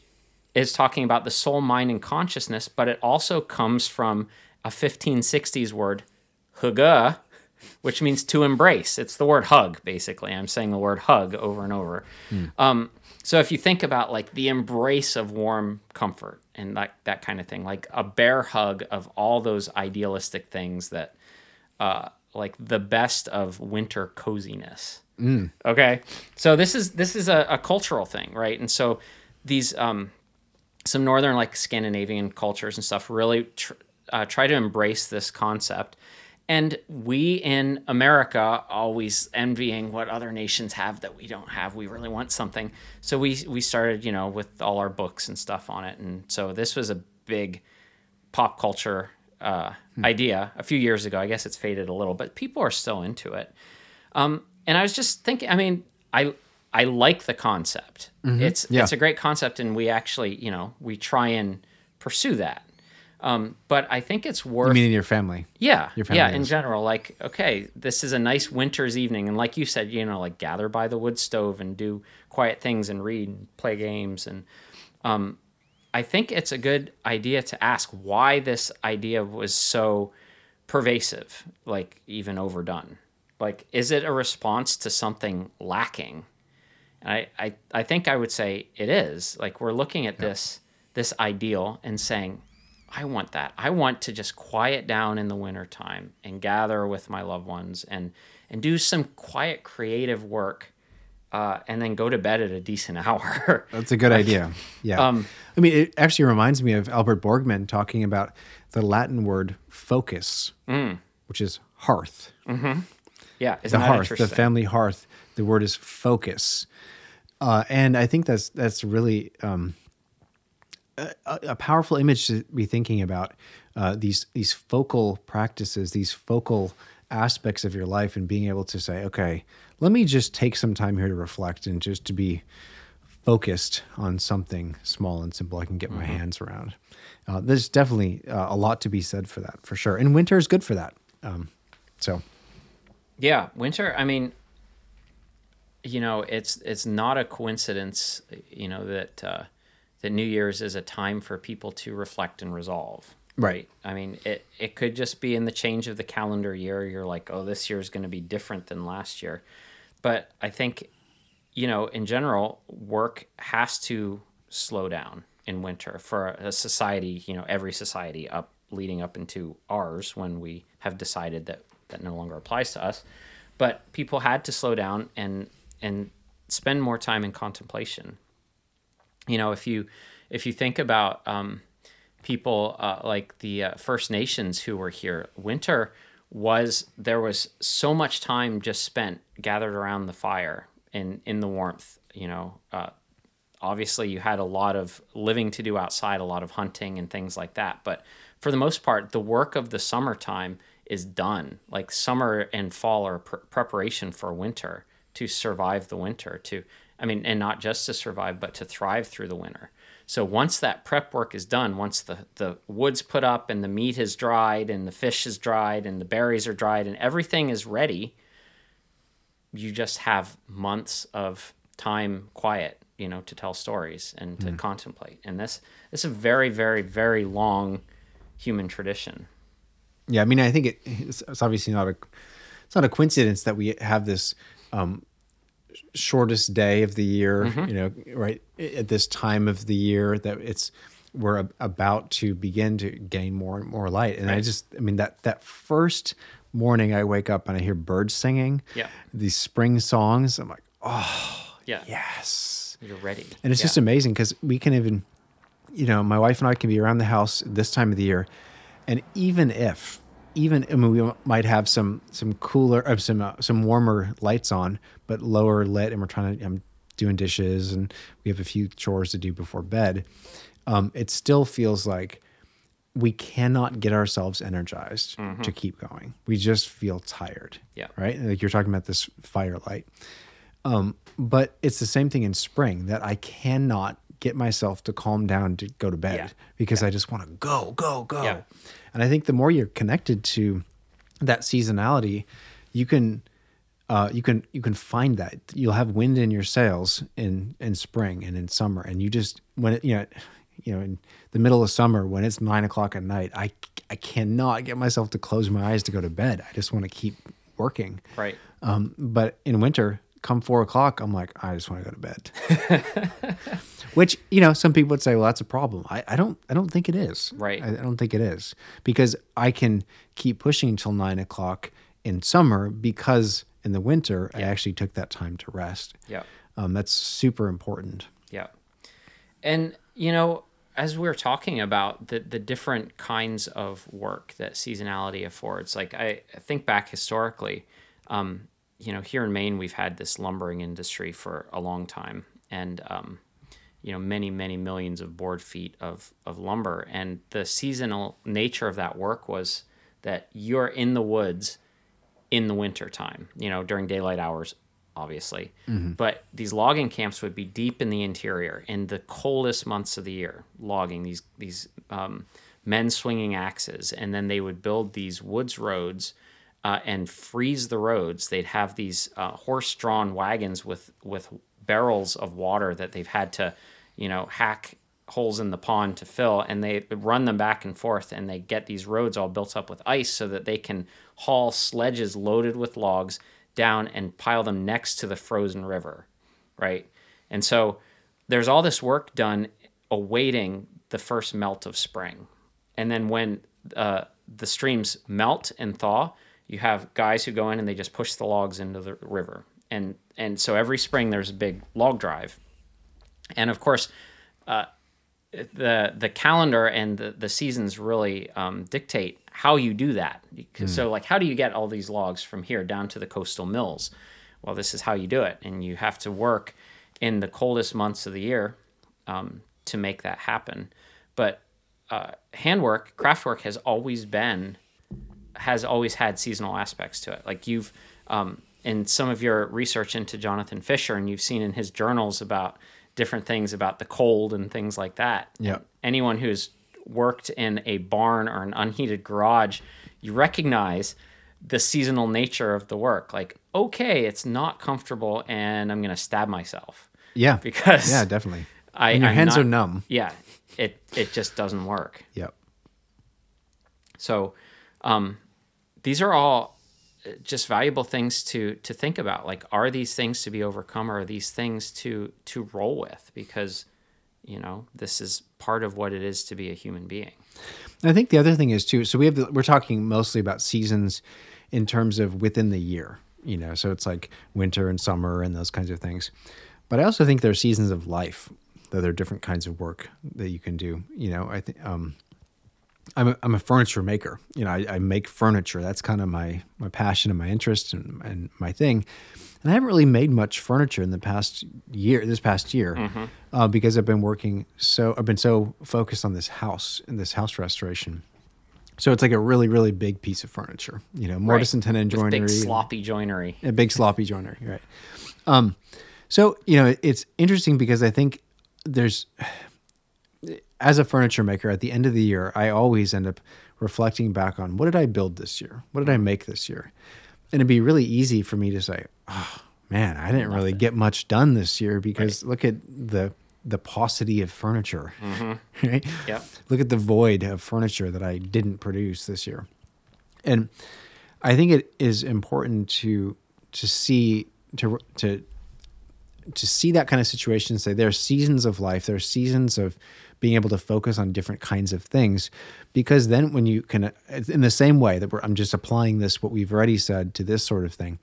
[0.55, 4.29] is talking about the soul, mind, and consciousness, but it also comes from
[4.65, 6.03] a 1560s word,
[6.61, 7.19] hugga,
[7.83, 8.99] which means to embrace.
[8.99, 10.33] It's the word hug, basically.
[10.33, 12.05] I'm saying the word hug over and over.
[12.59, 12.91] Um,
[13.27, 17.41] so if you think about like the embrace of warm comfort and that, that kind
[17.41, 21.17] of thing, like a bear hug of all those idealistic things that,
[21.81, 25.01] uh, like the best of winter coziness.
[25.65, 26.03] Okay,
[26.37, 28.61] so this is this is a, a cultural thing, right?
[28.61, 29.01] And so
[29.45, 30.13] these um,
[30.85, 33.73] some northern like Scandinavian cultures and stuff really tr-
[34.13, 35.97] uh, try to embrace this concept.
[36.49, 41.75] And we in America always envying what other nations have that we don't have.
[41.75, 42.71] We really want something.
[43.01, 45.99] So we we started, you know, with all our books and stuff on it.
[45.99, 47.63] And so this was a big
[48.31, 49.73] pop culture uh,
[50.05, 51.19] idea a few years ago.
[51.19, 53.53] I guess it's faded a little, but people are still into it.
[54.13, 56.35] Um, and I was just thinking, I mean, I
[56.73, 58.11] I like the concept.
[58.25, 58.83] It's Yeah.
[58.83, 61.67] it's a great concept, and we actually, you know, we try and
[61.99, 62.63] pursue that.
[63.21, 65.47] Um, but I think it's worth I mean, in your family.
[65.59, 66.29] yeah, Your family yeah.
[66.29, 70.05] In general, like okay, this is a nice winter's evening, and like you said, you
[70.05, 73.77] know, like gather by the wood stove and do quiet things and read, and play
[73.77, 74.45] games, and
[75.03, 75.39] um,
[75.95, 80.13] I think it's a good idea to ask why this idea was so
[80.67, 82.99] pervasive, like even overdone.
[83.41, 86.27] Like, is it a response to something lacking?
[87.01, 89.39] And I, I, I think I would say it is.
[89.39, 90.61] Like we're looking at this
[90.95, 92.43] this ideal and saying,
[92.99, 93.53] I want that.
[93.59, 97.85] I want to just quiet down in the wintertime and gather with my loved ones
[97.85, 98.13] and
[98.49, 100.73] and do some quiet creative work
[101.33, 103.67] uh, and then go to bed at a decent hour.
[103.73, 104.53] That's a good idea.
[104.83, 105.07] Yeah.
[105.07, 108.33] Um, I mean, it actually reminds me of Albert Borgmann talking about
[108.71, 110.99] the Latin word focus, Mm.
[111.27, 112.33] which is hearth.
[112.47, 115.07] yeah, isn't the that hearth, the family hearth.
[115.35, 116.67] The word is focus,
[117.43, 119.75] uh, and I think that's that's really um,
[120.99, 123.35] a, a powerful image to be thinking about.
[123.75, 126.73] Uh, these these focal practices, these focal
[127.11, 129.45] aspects of your life, and being able to say, okay,
[129.81, 132.43] let me just take some time here to reflect and just to be
[133.25, 136.75] focused on something small and simple I can get my hands around.
[137.27, 139.97] Uh, there's definitely uh, a lot to be said for that, for sure.
[139.97, 140.95] And winter is good for that.
[141.23, 141.49] Um,
[141.99, 142.23] so
[143.19, 143.95] Yeah, winter.
[143.99, 144.33] I mean,
[145.83, 149.45] you know, it's it's not a coincidence, you know, that uh,
[150.03, 153.15] that New Year's is a time for people to reflect and resolve.
[153.37, 153.69] Right.
[153.85, 156.87] I mean, it it could just be in the change of the calendar year.
[156.87, 159.43] You're like, oh, this year is going to be different than last year.
[160.01, 160.89] But I think,
[161.53, 167.23] you know, in general, work has to slow down in winter for a society.
[167.27, 172.03] You know, every society up leading up into ours when we have decided that that
[172.03, 173.05] no longer applies to us.
[173.59, 175.49] But people had to slow down and
[175.83, 176.11] and
[176.49, 178.17] spend more time in contemplation.
[179.27, 179.87] You know, if you
[180.31, 181.63] if you think about um,
[182.23, 185.93] people uh, like the uh, First Nations who were here, winter
[186.31, 191.49] was there was so much time just spent gathered around the fire in in the
[191.49, 191.99] warmth.
[192.15, 192.91] You know, uh,
[193.61, 197.11] obviously you had a lot of living to do outside, a lot of hunting and
[197.11, 197.81] things like that.
[197.85, 198.05] But
[198.41, 201.59] for the most part, the work of the summertime is done.
[201.69, 204.85] Like summer and fall are pr- preparation for winter
[205.15, 206.39] to survive the winter.
[206.45, 206.63] To
[206.99, 209.71] I mean, and not just to survive, but to thrive through the winter.
[210.07, 213.69] So once that prep work is done, once the, the wood's put up and the
[213.69, 217.51] meat is dried and the fish is dried and the berries are dried and everything
[217.51, 218.15] is ready,
[219.53, 224.57] you just have months of time quiet, you know, to tell stories and to mm.
[224.57, 225.19] contemplate.
[225.25, 227.83] And this, this is a very, very, very long
[228.39, 229.27] human tradition.
[230.09, 231.97] Yeah, I mean, I think it, it's, it's obviously not a
[232.67, 234.35] it's not a coincidence that we have this
[234.73, 235.05] um,
[235.95, 237.45] shortest day of the year.
[237.45, 237.69] Mm-hmm.
[237.69, 240.73] You know, right at this time of the year that it's
[241.15, 244.19] we're about to begin to gain more and more light.
[244.19, 244.37] And right.
[244.37, 246.15] I just, I mean, that that first
[246.53, 248.63] morning I wake up and I hear birds singing.
[248.75, 250.39] Yeah, these spring songs.
[250.39, 253.27] I'm like, oh, yeah, yes, you're ready.
[253.43, 253.65] And it's yeah.
[253.65, 255.05] just amazing because we can even,
[255.73, 258.05] you know, my wife and I can be around the house this time of the
[258.05, 258.27] year
[258.87, 260.01] and even if,
[260.37, 264.53] even I mean, we might have some some cooler, uh, some uh, some warmer lights
[264.53, 266.45] on, but lower lit, and we're trying to.
[266.45, 266.63] I'm
[266.97, 267.93] doing dishes, and
[268.25, 270.05] we have a few chores to do before bed.
[270.67, 272.23] Um, it still feels like
[272.95, 275.43] we cannot get ourselves energized mm-hmm.
[275.43, 276.15] to keep going.
[276.27, 277.59] We just feel tired.
[277.75, 277.89] Yeah.
[277.97, 278.19] Right.
[278.19, 279.87] Like you're talking about this firelight.
[280.65, 285.27] Um, but it's the same thing in spring that I cannot get myself to calm
[285.27, 286.29] down to go to bed yeah.
[286.57, 286.89] because yeah.
[286.89, 288.23] I just want to go, go, go.
[288.23, 288.41] Yeah.
[288.97, 290.65] And I think the more you're connected to
[291.21, 292.25] that seasonality,
[292.73, 293.21] you can
[293.91, 297.75] uh, you can you can find that you'll have wind in your sails in in
[297.75, 300.07] spring and in summer, and you just when it you know
[300.65, 300.99] you know in
[301.33, 303.51] the middle of summer when it's nine o'clock at night, I
[303.91, 306.43] I cannot get myself to close my eyes to go to bed.
[306.49, 307.17] I just want to keep
[307.59, 308.01] working.
[308.17, 308.37] Right.
[308.63, 312.01] Um, but in winter, come four o'clock, I'm like, I just want to go to
[312.01, 313.39] bed.
[313.95, 315.87] Which you know, some people would say, well, that's a problem.
[315.89, 317.33] I, I don't I don't think it is.
[317.37, 317.63] Right.
[317.63, 319.85] I, I don't think it is because I can
[320.17, 321.71] keep pushing until nine o'clock
[322.03, 324.41] in summer because in the winter yeah.
[324.41, 325.95] I actually took that time to rest.
[326.09, 326.25] Yeah.
[326.57, 328.09] Um, that's super important.
[328.31, 328.49] Yeah.
[329.45, 330.43] And you know,
[330.77, 335.95] as we are talking about the the different kinds of work that seasonality affords, like
[335.95, 337.65] I think back historically,
[338.09, 342.27] um, you know, here in Maine, we've had this lumbering industry for a long time,
[342.51, 343.19] and um,
[343.83, 346.87] you know, many many millions of board feet of of lumber.
[346.91, 349.65] And the seasonal nature of that work was
[350.03, 351.59] that you're in the woods
[352.31, 354.55] in the winter time, you know, during daylight hours,
[354.95, 355.53] obviously.
[355.69, 355.93] Mm-hmm.
[355.93, 360.05] But these logging camps would be deep in the interior in the coldest months of
[360.05, 362.27] the year, logging these these um,
[362.67, 366.13] men swinging axes, and then they would build these woods roads
[366.67, 368.29] uh, and freeze the roads.
[368.29, 371.29] They'd have these uh, horse-drawn wagons with with
[371.61, 373.55] barrels of water that they've had to,
[373.95, 374.77] you know, hack
[375.09, 378.41] holes in the pond to fill, and they run them back and forth, and they
[378.41, 382.57] get these roads all built up with ice so that they can haul sledges loaded
[382.57, 383.21] with logs
[383.55, 386.07] down and pile them next to the frozen river,
[386.59, 386.85] right?
[387.31, 387.79] And so
[388.27, 389.47] there's all this work done
[389.89, 392.27] awaiting the first melt of spring,
[392.77, 393.41] and then when
[393.77, 394.03] uh,
[394.37, 396.13] the streams melt and thaw,
[396.49, 399.45] you have guys who go in and they just push the logs into the river.
[399.71, 402.39] And and so every spring there's a big log drive.
[403.37, 403.89] And of course
[404.47, 404.67] uh,
[405.33, 410.25] the the calendar and the, the seasons really um, dictate how you do that.
[410.35, 410.69] Mm.
[410.69, 413.47] so like how do you get all these logs from here down to the coastal
[413.47, 413.91] mills?
[414.43, 415.39] Well this is how you do it.
[415.43, 416.55] And you have to work
[417.01, 418.57] in the coldest months of the year
[419.07, 420.73] um, to make that happen.
[421.17, 421.41] But
[421.91, 424.57] uh, handwork craftwork has always been
[425.39, 427.23] has always had seasonal aspects to it.
[427.27, 427.73] Like you've
[428.09, 432.21] um, in some of your research into Jonathan Fisher, and you've seen in his journals
[432.21, 432.57] about
[432.97, 435.29] different things about the cold and things like that.
[435.39, 435.59] Yeah.
[435.85, 436.51] Anyone who's
[436.87, 439.61] worked in a barn or an unheated garage,
[440.01, 440.95] you recognize
[441.47, 443.13] the seasonal nature of the work.
[443.13, 447.37] Like, okay, it's not comfortable, and I'm gonna stab myself Yeah.
[447.37, 448.47] because yeah, definitely.
[448.75, 449.85] I, And your I'm hands not- are numb.
[449.89, 450.13] Yeah,
[450.57, 452.05] it it just doesn't work.
[452.15, 452.35] Yep.
[453.99, 454.35] So,
[454.83, 455.19] um,
[455.87, 456.59] these are all
[457.07, 459.25] uh, just valuable things to to think about.
[459.25, 463.13] Like, are these things to be overcome, or are these things to to roll with?
[463.15, 463.67] Because,
[464.25, 467.13] you know, this is part of what it is to be a human being.
[467.85, 468.85] I think the other thing is too.
[468.85, 471.03] So we have the, we're talking mostly about seasons
[471.53, 472.99] in terms of within the year.
[473.25, 476.11] You know, so it's like winter and summer and those kinds of things.
[476.69, 478.29] But I also think there are seasons of life
[478.71, 480.83] that there are different kinds of work that you can do.
[480.97, 481.95] You know, I think um,
[482.97, 484.19] I'm a, I'm a furniture maker.
[484.35, 485.61] You know, I, I make furniture.
[485.63, 488.85] That's kind of my my passion and my interest and, and my thing.
[489.43, 492.05] And I haven't really made much furniture in the past year.
[492.07, 492.75] This past year,
[493.33, 497.13] uh, because I've been working so I've been so focused on this house and this
[497.13, 498.03] house restoration.
[498.79, 500.81] So it's like a really really big piece of furniture.
[500.95, 503.37] You know, mortise and tenon joinery, big sloppy joinery.
[503.43, 504.63] a big sloppy joinery, right?
[505.27, 505.55] Um,
[506.09, 508.21] so you know, it's interesting because I think
[508.65, 509.07] there's,
[510.61, 513.21] as a furniture maker, at the end of the year, I always end up
[513.59, 516.73] reflecting back on what did I build this year, what did I make this year,
[517.33, 520.75] and it'd be really easy for me to say, oh man, I didn't really get
[520.75, 523.13] much done this year because look at the
[523.45, 525.67] the paucity of furniture, mm-hmm.
[525.67, 525.87] right?
[526.09, 526.25] Yep.
[526.49, 529.47] Look at the void of furniture that I didn't produce this year.
[530.25, 530.49] And
[531.23, 533.17] I think it is important to
[533.53, 535.25] to see to to
[536.35, 539.01] to see that kind of situation and say there are seasons of life, there are
[539.01, 539.79] seasons of
[540.21, 542.31] being able to focus on different kinds of things,
[542.73, 546.23] because then when you can, in the same way that we're, I'm just applying this
[546.23, 547.99] what we've already said to this sort of thing,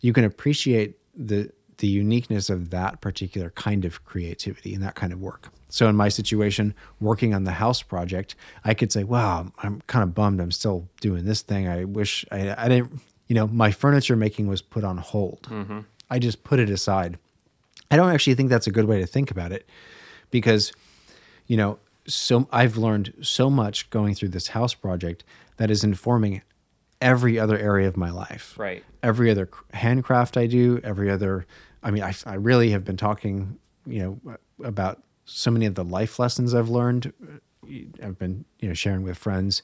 [0.00, 5.12] you can appreciate the the uniqueness of that particular kind of creativity and that kind
[5.12, 5.50] of work.
[5.68, 10.02] So in my situation, working on the house project, I could say, "Wow, I'm kind
[10.02, 10.40] of bummed.
[10.40, 11.68] I'm still doing this thing.
[11.68, 15.42] I wish I, I didn't." You know, my furniture making was put on hold.
[15.42, 15.80] Mm-hmm.
[16.08, 17.18] I just put it aside.
[17.90, 19.68] I don't actually think that's a good way to think about it
[20.30, 20.72] because,
[21.46, 25.24] you know, so I've learned so much going through this house project
[25.56, 26.42] that is informing
[27.00, 28.54] every other area of my life.
[28.56, 28.84] Right.
[29.02, 31.46] Every other handcraft I do, every other,
[31.82, 35.84] I mean, I, I really have been talking, you know, about so many of the
[35.84, 37.12] life lessons I've learned.
[37.22, 37.38] Uh,
[38.02, 39.62] I've been, you know, sharing with friends,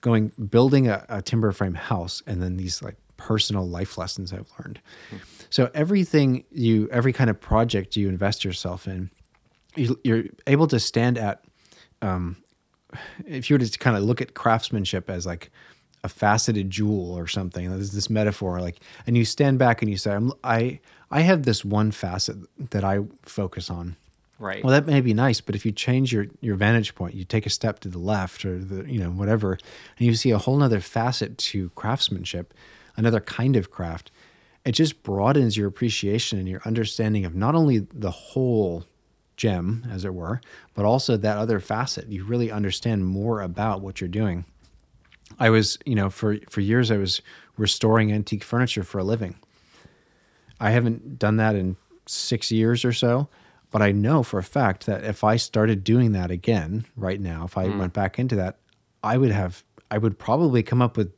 [0.00, 4.50] going, building a, a timber frame house, and then these like personal life lessons I've
[4.58, 4.80] learned.
[5.10, 5.16] Hmm.
[5.50, 9.10] So everything you, every kind of project you invest yourself in,
[9.76, 11.44] you're able to stand at
[12.02, 12.36] um,
[13.26, 15.50] if you were to kind of look at craftsmanship as like
[16.02, 19.96] a faceted jewel or something, there's this metaphor, like, and you stand back and you
[19.96, 20.80] say, I'm, I,
[21.10, 22.36] I have this one facet
[22.70, 23.96] that I focus on.
[24.38, 24.64] Right.
[24.64, 27.44] Well, that may be nice, but if you change your, your vantage point, you take
[27.44, 30.56] a step to the left or the, you know, whatever, and you see a whole
[30.56, 32.54] nother facet to craftsmanship,
[32.96, 34.10] another kind of craft,
[34.64, 38.84] it just broadens your appreciation and your understanding of not only the whole
[39.40, 40.38] gem, as it were,
[40.74, 42.06] but also that other facet.
[42.08, 44.44] You really understand more about what you're doing.
[45.38, 47.22] I was, you know, for for years I was
[47.56, 49.36] restoring antique furniture for a living.
[50.60, 51.76] I haven't done that in
[52.06, 53.28] 6 years or so,
[53.70, 57.46] but I know for a fact that if I started doing that again right now,
[57.46, 57.78] if I mm.
[57.78, 58.58] went back into that,
[59.02, 61.12] I would have I would probably come up with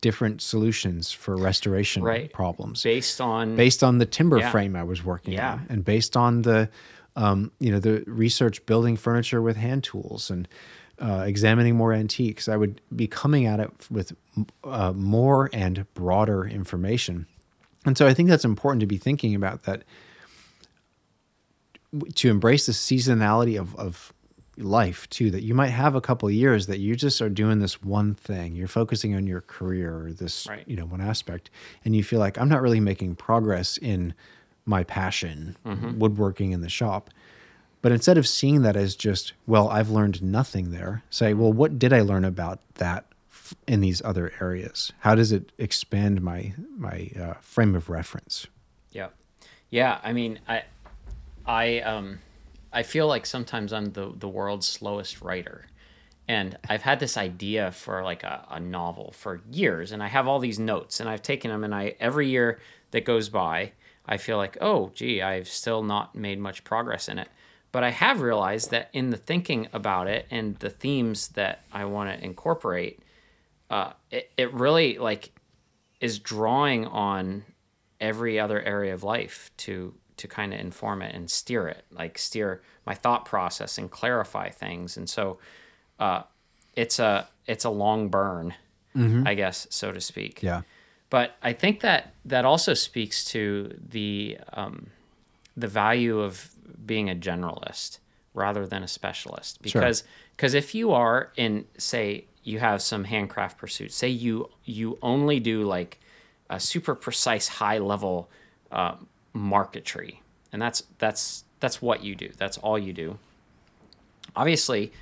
[0.00, 2.30] different solutions for restoration Right.
[2.30, 4.50] problems Based on based on the timber Yeah.
[4.50, 5.54] frame I was working Yeah.
[5.54, 6.68] on, and based on the,
[7.16, 10.48] um, you know, the research building furniture with hand tools and
[11.00, 12.48] uh, examining more antiques.
[12.48, 14.12] I would be coming at it with
[14.64, 17.26] uh, more and broader information,
[17.84, 19.84] and so I think that's important to be thinking about that.
[22.16, 24.12] To embrace the seasonality of of
[24.56, 27.58] life too that you might have a couple of years that you just are doing
[27.58, 30.62] this one thing you're focusing on your career or this Right.
[30.68, 31.50] you know one aspect
[31.84, 34.14] and you feel like i'm not really making progress in
[34.66, 35.56] my passion
[35.98, 37.10] woodworking in the shop
[37.82, 41.78] but instead of seeing that as just well i've learned nothing there say well what
[41.78, 46.54] did i learn about that f- in these other areas how does it expand my
[46.76, 48.46] my uh, frame of reference
[48.92, 49.08] Yeah.
[49.70, 50.62] Yeah, I mean, I
[51.44, 52.20] I um
[52.72, 55.66] I feel like sometimes I'm the the world's slowest writer.
[56.26, 60.26] And I've had this idea for like a, a novel for years and I have
[60.28, 62.60] all these notes and I've taken them and I every year
[62.92, 63.72] that goes by,
[64.06, 67.28] I feel like, "Oh, gee, I've still not made much progress in it."
[67.72, 71.86] But I have realized that in the thinking about it and the themes that I
[71.86, 73.00] want to incorporate,
[73.68, 75.32] uh, it, it really like
[76.00, 77.44] is drawing on
[78.00, 82.18] every other area of life to to kind of inform it and steer it like
[82.18, 84.96] steer my thought process and clarify things.
[84.96, 85.38] And so
[85.98, 86.22] uh
[86.74, 88.54] it's a it's a long burn
[89.26, 90.42] i guess so to speak.
[90.42, 90.62] Yeah
[91.14, 94.88] but I think that that also speaks to the um,
[95.56, 96.50] the value of
[96.84, 97.98] being a generalist
[98.32, 99.62] rather than a specialist.
[99.62, 100.02] Because
[100.36, 105.38] because if you are in say you have some handcraft pursuits say you you only
[105.38, 106.00] do like
[106.50, 108.28] a super precise high level
[108.72, 108.96] uh,
[109.32, 110.20] marquetry
[110.52, 112.30] and that's that's that's what you do.
[112.36, 113.18] That's all you do.
[114.34, 114.92] Obviously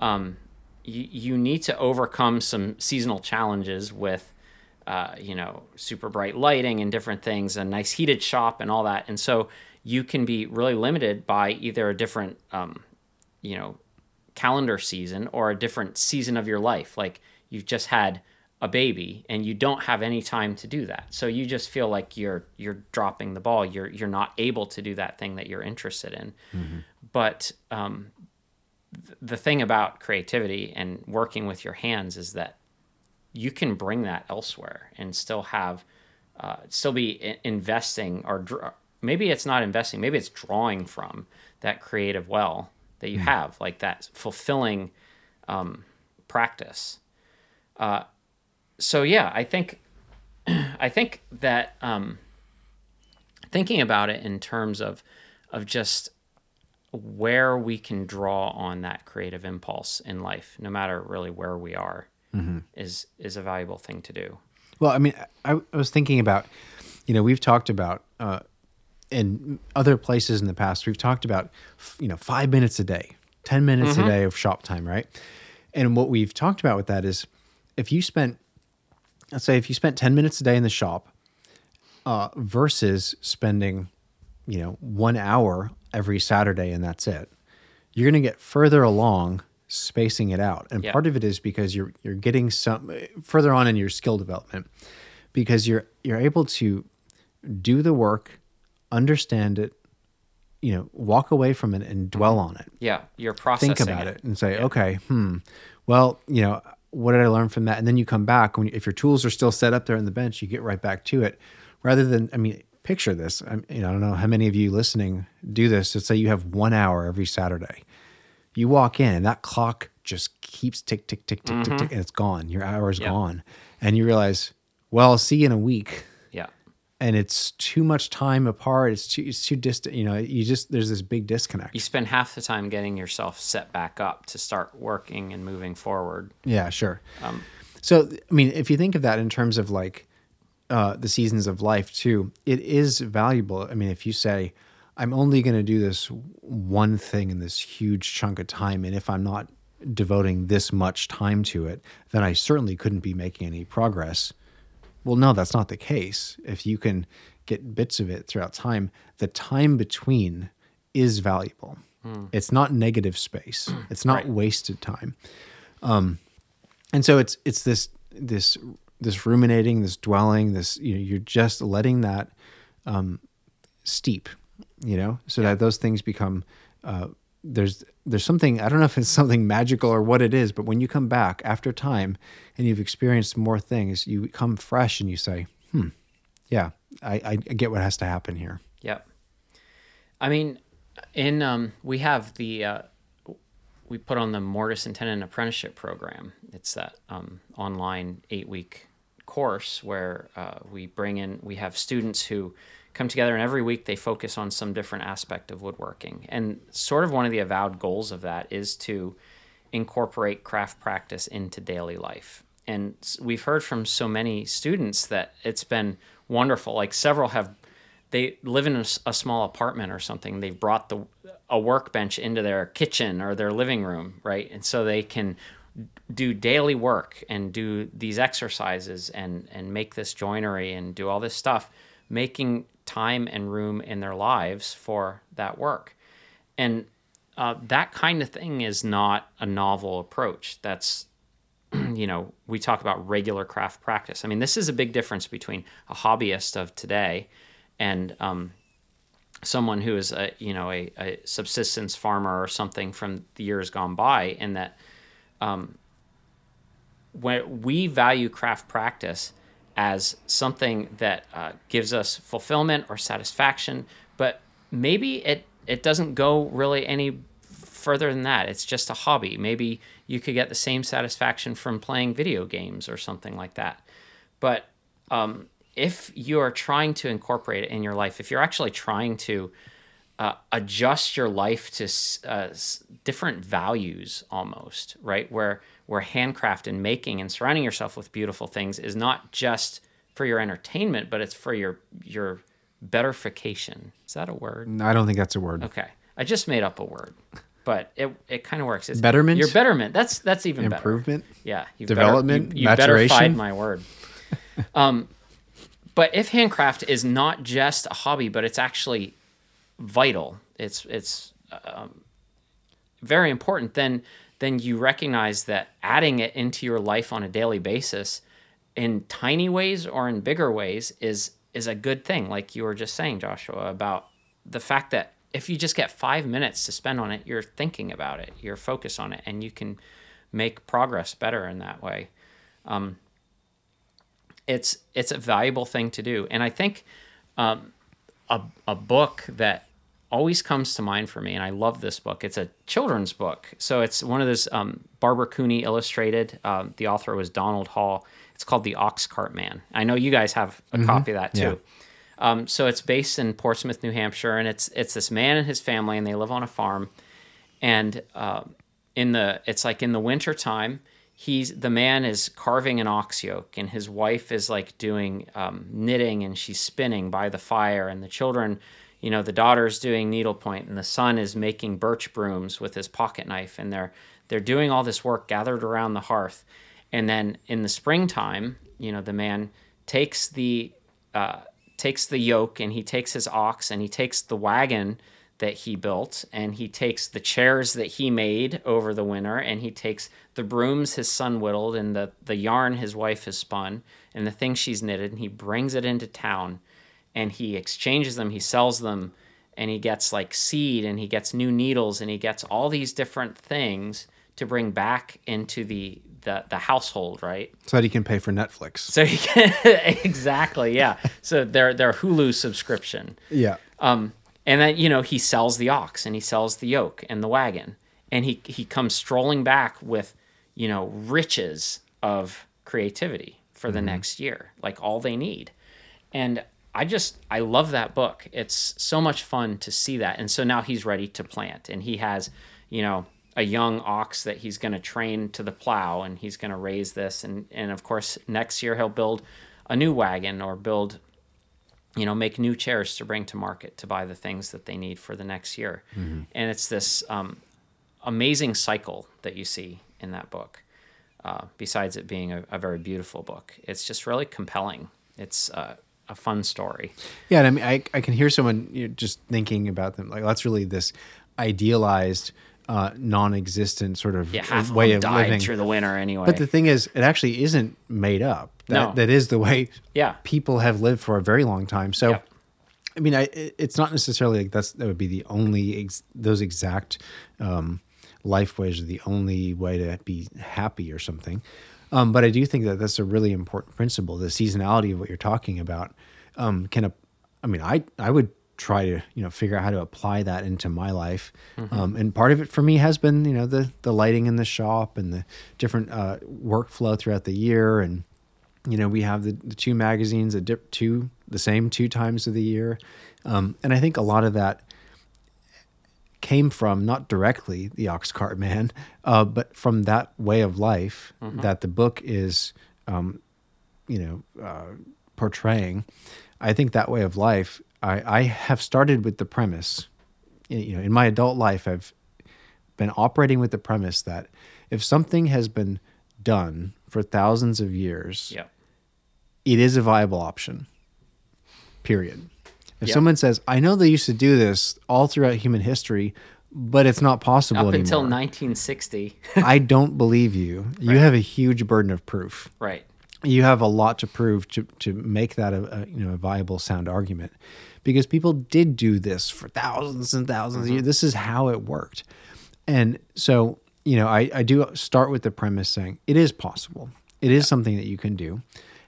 [0.00, 0.38] um,
[0.82, 4.32] you, you need to overcome some seasonal challenges with
[4.88, 8.84] uh, you know super bright lighting and different things a nice heated shop and all
[8.84, 9.04] that.
[9.06, 9.48] And so
[9.84, 12.82] you can be really limited by either a different um,
[13.42, 13.76] you know
[14.34, 16.96] calendar season or a different season of your life.
[16.96, 17.20] Like
[17.50, 18.22] you've just had
[18.62, 21.06] a baby and you don't have any time to do that.
[21.10, 23.66] So you just feel like you're you're dropping the ball.
[23.66, 26.32] You're you're not able to do that thing that you're interested in.
[26.58, 26.78] Mm-hmm.
[27.12, 28.10] but um,
[29.06, 32.56] th- the thing about creativity and working with your hands is that
[33.32, 35.84] you can bring that elsewhere and still have
[36.40, 41.26] uh, still be investing or dr- maybe it's not investing maybe it's drawing from
[41.60, 42.70] that creative well
[43.00, 43.22] that you mm.
[43.22, 44.90] have like that fulfilling
[45.48, 45.84] um,
[46.26, 47.00] practice
[47.78, 48.02] uh,
[48.78, 49.80] so yeah i think
[50.46, 52.18] i think that um,
[53.50, 55.02] thinking about it in terms of
[55.50, 56.10] of just
[56.92, 61.74] where we can draw on that creative impulse in life no matter really where we
[61.74, 62.58] are mm-hmm.
[62.74, 64.38] is is a valuable thing to do.
[64.80, 65.14] Well, I mean,
[65.44, 66.46] I, I was thinking about,
[67.06, 68.40] you know, we've talked about uh,
[69.10, 71.50] in other places in the past, we've talked about,
[71.98, 73.10] you know, five minutes a day,
[73.44, 74.02] ten minutes mm-hmm.
[74.02, 75.06] a day of shop time, right?
[75.74, 77.26] And what we've talked about with that is,
[77.76, 78.38] if you spent,
[79.32, 81.08] let's say, if you spent ten minutes a day in the shop,
[82.06, 83.88] uh, versus spending,
[84.46, 87.30] you know, one hour every Saturday and that's it,
[87.92, 90.66] you're going to get further along spacing it out.
[90.70, 92.90] And part of it is because you're you're getting some
[93.22, 94.66] further on in your skill development
[95.32, 96.84] because you're you're able to
[97.60, 98.40] do the work,
[98.90, 99.72] understand it,
[100.60, 102.66] you know, walk away from it and dwell on it.
[102.80, 103.74] Yeah, you're processing.
[103.74, 104.64] Think about it, it and say, yeah.
[104.64, 105.36] okay, hmm,
[105.86, 107.78] well, you know, what did I learn from that?
[107.78, 110.06] And then you come back when if your tools are still set up there on
[110.06, 111.38] the bench, you get right back to it,
[111.82, 113.42] rather than I mean, picture this.
[113.42, 115.94] I, you know, I don't know how many of you listening do this.
[115.94, 117.84] Let's say you have one hour every Saturday
[118.58, 121.62] you walk in and that clock just keeps tick, tick, tick, tick, mm-hmm.
[121.62, 122.48] tick, tick, and it's gone.
[122.48, 123.44] Your hour is gone.
[123.80, 124.52] And you realize,
[124.90, 126.04] well, I'll see you in a week.
[126.32, 126.46] Yeah.
[126.98, 128.92] And it's too much time apart.
[128.92, 129.94] It's too, it's too distant.
[129.94, 131.72] You know, you just, there's this big disconnect.
[131.72, 135.76] You spend half the time getting yourself set back up to start working and moving
[135.76, 136.32] forward.
[136.44, 137.00] Yeah, sure.
[137.22, 137.44] Um,
[137.80, 140.08] so, I mean, if you think of that in terms of like
[140.68, 143.68] uh, the seasons of life too, it is valuable.
[143.70, 144.52] I mean, if you say,
[144.98, 146.06] I'm only going to do this
[146.40, 148.84] one thing in this huge chunk of time.
[148.84, 149.48] And if I'm not
[149.94, 151.80] devoting this much time to it,
[152.10, 154.32] then I certainly couldn't be making any progress.
[155.04, 156.36] Well, no, that's not the case.
[156.44, 157.06] If you can
[157.46, 160.50] get bits of it throughout time, the time between
[160.92, 161.78] is valuable.
[162.04, 162.28] Mm.
[162.32, 163.72] It's not negative space.
[163.90, 164.28] It's not right.
[164.28, 165.14] wasted time.
[165.80, 166.18] Um,
[166.92, 168.58] and so it's it's this this
[169.00, 172.30] this ruminating, this dwelling, this you know, you're just letting that
[172.84, 173.20] um,
[173.84, 174.28] steep
[174.84, 175.50] you know, so yeah.
[175.50, 176.44] that those things become
[176.84, 177.08] uh,
[177.44, 180.64] there's there's something I don't know if it's something magical or what it is, but
[180.64, 182.16] when you come back after time
[182.56, 185.88] and you've experienced more things, you come fresh and you say, "Hmm,
[186.48, 186.70] yeah,
[187.02, 189.06] I, I get what has to happen here." Yep.
[190.20, 190.58] I mean,
[191.14, 192.82] in um, we have the uh,
[193.88, 196.32] we put on the Mortise and Tenon Apprenticeship Program.
[196.52, 198.86] It's that um, online eight week
[199.26, 202.54] course where uh, we bring in we have students who
[202.98, 206.26] come together and every week they focus on some different aspect of woodworking.
[206.28, 209.14] And sort of one of the avowed goals of that is to
[209.72, 212.42] incorporate craft practice into daily life.
[212.66, 215.96] And we've heard from so many students that it's been
[216.26, 216.74] wonderful.
[216.74, 217.54] Like several have,
[218.10, 220.40] they live in a, a small apartment or something.
[220.40, 221.06] They've brought the
[221.48, 224.50] a workbench into their kitchen or their living room, right?
[224.50, 225.36] And so they can
[226.12, 231.20] do daily work and do these exercises and and make this joinery and do all
[231.20, 231.70] this stuff,
[232.10, 235.94] making time and room in their lives for that work.
[236.56, 236.86] And
[237.36, 240.58] uh, that kind of thing is not a novel approach.
[240.62, 241.06] That's,
[241.72, 244.24] you know, we talk about regular craft practice.
[244.24, 247.28] I mean, this is a big difference between a hobbyist of today
[247.78, 248.52] and um,
[249.42, 253.68] someone who is a, you know, a, a, subsistence farmer or something from the years
[253.70, 254.78] gone by, in that
[255.40, 255.76] um,
[257.12, 259.32] when we value craft practice
[259.78, 264.40] as something that uh, gives us fulfillment or satisfaction, but
[264.72, 267.20] maybe it it doesn't go really any
[267.52, 268.48] further than that.
[268.48, 269.36] It's just a hobby.
[269.36, 273.80] Maybe you could get the same satisfaction from playing video games or something like that.
[274.40, 274.64] But
[275.12, 279.16] um, if you are trying to incorporate it in your life, if you're actually trying
[279.18, 279.52] to
[280.18, 281.88] uh, adjust your life to
[282.28, 282.48] uh,
[283.04, 288.78] different values almost right where where handcraft and making and surrounding yourself with beautiful things
[288.78, 289.80] is not just
[290.14, 292.40] for your entertainment but it's for your your
[292.86, 293.90] betterification.
[294.06, 294.68] Is that a word?
[294.80, 295.64] I don't think that's a word.
[295.64, 295.88] Okay.
[296.16, 297.14] I just made up a word
[297.64, 298.88] but it, it kind of works.
[298.88, 299.38] It's betterment?
[299.38, 299.92] Your betterment.
[299.92, 301.24] That's that's even improvement?
[301.24, 301.40] Better.
[301.78, 301.86] yeah.
[301.86, 303.36] Development better, you, you maturation?
[303.36, 303.82] my word.
[304.74, 305.08] Um
[305.94, 309.14] but if handcraft is not just a hobby but it's actually
[309.78, 310.38] vital.
[310.58, 311.32] It's it's
[311.64, 312.02] um,
[313.02, 313.74] very important.
[313.74, 314.02] Then
[314.38, 318.22] then you recognize that adding it into your life on a daily basis,
[318.76, 322.28] in tiny ways or in bigger ways, is is a good thing.
[322.28, 324.06] Like you were just saying, Joshua, about
[324.46, 327.92] the fact that if you just get five minutes to spend on it, you're thinking
[327.92, 329.78] about it, you're focused on it, and you can
[330.32, 332.08] make progress better in that way.
[332.64, 332.98] Um,
[334.46, 336.84] it's it's a valuable thing to do, and I think
[337.36, 337.72] um,
[338.28, 339.67] a a book that
[340.10, 342.24] always comes to mind for me, and I love this book.
[342.24, 346.38] It's a children's book, so it's one of those um, Barbara Cooney illustrated.
[346.44, 348.06] Um, the author was Donald Hall.
[348.34, 349.62] It's called The Ox Cart Man.
[349.74, 350.86] I know you guys have a mm-hmm.
[350.86, 351.40] copy of that too.
[351.40, 352.30] Yeah.
[352.30, 355.60] Um, so it's based in Portsmouth, New Hampshire, and it's it's this man and his
[355.60, 356.90] family, and they live on a farm.
[357.60, 358.42] And uh,
[358.96, 360.80] in the it's like in the winter time,
[361.12, 365.66] he's the man is carving an ox yoke, and his wife is like doing um,
[365.70, 368.58] knitting, and she's spinning by the fire, and the children
[369.00, 372.88] you know the daughter's doing needlepoint and the son is making birch brooms with his
[372.88, 373.92] pocket knife and they're
[374.28, 376.44] they're doing all this work gathered around the hearth.
[376.92, 379.50] And then in the springtime you know the man
[379.86, 380.72] takes the
[381.14, 381.40] uh,
[381.76, 384.98] takes the yoke and he takes his ox and he takes the wagon
[385.38, 389.62] that he built and he takes the chairs that he made over the winter and
[389.62, 393.82] he takes the brooms his son whittled and the, the yarn his wife has spun
[394.14, 396.58] and the things she's knitted and he brings it into town
[397.14, 399.12] and he exchanges them, he sells them,
[399.56, 402.92] and he gets like seed and he gets new needles and he gets all these
[402.92, 404.06] different things
[404.36, 407.52] to bring back into the the, the household, right?
[407.66, 408.78] So that he can pay for Netflix.
[408.78, 409.52] So he can
[410.04, 410.96] exactly, yeah.
[411.22, 413.18] so their their Hulu subscription.
[413.30, 413.56] Yeah.
[413.78, 414.12] Um,
[414.46, 417.28] and then you know he sells the ox and he sells the yoke and the
[417.28, 417.76] wagon,
[418.10, 420.14] and he he comes strolling back with
[420.54, 423.86] you know riches of creativity for the mm-hmm.
[423.86, 425.50] next year, like all they need.
[426.12, 426.44] And
[426.78, 428.28] I just I love that book.
[428.30, 430.20] It's so much fun to see that.
[430.20, 432.30] And so now he's ready to plant and he has,
[432.70, 433.04] you know,
[433.36, 436.56] a young ox that he's going to train to the plow and he's going to
[436.56, 439.22] raise this and and of course next year he'll build
[439.68, 440.98] a new wagon or build
[441.96, 444.76] you know make new chairs to bring to market to buy the things that they
[444.76, 445.82] need for the next year.
[445.96, 446.22] Mm-hmm.
[446.32, 447.38] And it's this um,
[448.04, 450.62] amazing cycle that you see in that book.
[451.24, 454.88] Uh, besides it being a, a, very beautiful book, it's just really compelling.
[455.16, 455.74] It's uh,
[456.08, 456.92] a fun story.
[457.28, 460.10] Yeah, and I mean, I, I can hear someone you know, just thinking about them
[460.10, 460.92] like that's really this
[461.38, 462.32] idealized,
[462.68, 466.26] uh, non-existent sort of yeah, half way of, of living through the winter anyway.
[466.26, 468.50] But the thing is, it actually isn't made up.
[468.68, 468.92] That, no.
[468.94, 470.16] that is the way yeah.
[470.24, 471.92] people have lived for a very long time.
[471.92, 472.10] So.
[472.10, 472.20] Yeah.
[472.96, 476.40] I mean, I, it's not necessarily like that's that would be the only ex, those
[476.40, 476.98] exact
[477.38, 477.80] um,
[478.24, 481.40] life ways are the only way to be happy or something.
[481.92, 484.16] Um, but I do think that that's a really important principle.
[484.18, 485.94] The seasonality of what you're talking about
[486.36, 486.92] um, can,
[487.42, 490.44] I mean, I I would try to you know figure out how to apply that
[490.44, 491.32] into my life.
[491.56, 491.74] Mm-hmm.
[491.74, 494.36] Um, and part of it for me has been you know the the lighting in
[494.36, 495.24] the shop and the
[495.56, 497.80] different uh, workflow throughout the year.
[497.80, 498.04] And
[498.68, 502.26] you know we have the, the two magazines, a dip two the same two times
[502.26, 502.78] of the year.
[503.24, 504.60] Um, and I think a lot of that
[506.20, 508.70] came from not directly the ox cart man,
[509.04, 511.40] uh, but from that way of life mm-hmm.
[511.40, 512.52] that the book is,
[512.86, 513.20] um,
[513.86, 514.74] you know, uh,
[515.16, 515.84] portraying.
[516.40, 517.60] I think that way of life.
[517.82, 519.88] I, I have started with the premise,
[520.48, 521.92] you know, in my adult life, I've
[522.76, 524.26] been operating with the premise that
[524.70, 525.78] if something has been
[526.22, 528.44] done for thousands of years, yeah.
[529.44, 530.66] it is a viable option.
[531.82, 532.28] Period.
[532.80, 532.94] If yep.
[532.94, 536.14] someone says, "I know they used to do this all throughout human history,
[536.52, 537.80] but it's not possible up anymore.
[537.80, 540.66] until 1960," I don't believe you.
[540.80, 540.98] You right.
[540.98, 542.48] have a huge burden of proof.
[542.58, 542.84] Right.
[543.24, 546.16] You have a lot to prove to to make that a, a you know a
[546.16, 547.32] viable sound argument,
[547.82, 550.60] because people did do this for thousands and 1000s mm-hmm.
[550.60, 550.82] of years.
[550.84, 552.04] This is how it worked,
[552.68, 556.90] and so you know I I do start with the premise saying it is possible.
[557.20, 557.48] It is yeah.
[557.48, 558.42] something that you can do,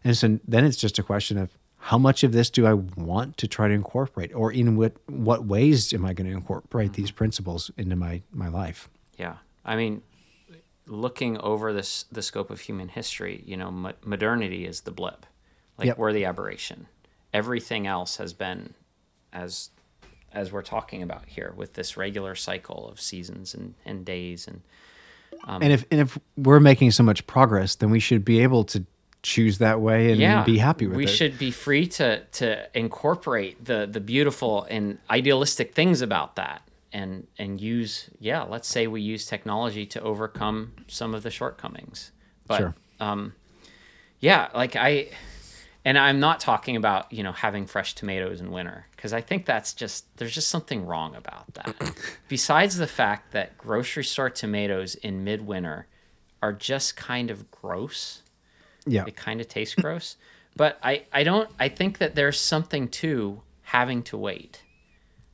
[0.04, 1.50] and so then it's just a question of
[1.80, 5.46] how much of this do I want to try to incorporate, or in what what
[5.46, 7.16] ways am I going to incorporate these mm-hmm.
[7.16, 8.88] principles into my my life?
[9.18, 10.02] Yeah, I mean,
[10.86, 15.26] looking over this the scope of human history, you know, mo- modernity is the blip.
[15.78, 15.98] Like Yep.
[15.98, 16.86] we're the aberration.
[17.32, 18.74] Everything else has been
[19.32, 19.70] as
[20.32, 24.60] as we're talking about here with this regular cycle of seasons and, and days and
[25.44, 28.64] um, and if and if we're making so much progress, then we should be able
[28.64, 28.84] to
[29.22, 31.06] choose that way and yeah, be happy with we it.
[31.06, 36.62] We should be free to to incorporate the the beautiful and idealistic things about that
[36.92, 42.12] and and use yeah let's say we use technology to overcome some of the shortcomings
[42.46, 42.74] but Sure.
[42.98, 43.34] um
[44.18, 45.08] yeah like i
[45.84, 49.46] and i'm not talking about you know having fresh tomatoes in winter because i think
[49.46, 51.94] that's just there's just something wrong about that
[52.28, 55.86] besides the fact that grocery store tomatoes in midwinter
[56.42, 58.22] are just kind of gross
[58.86, 59.04] Yeah.
[59.06, 60.16] it kind of tastes gross.
[60.56, 64.62] But I, I don't I think that there's something to having to wait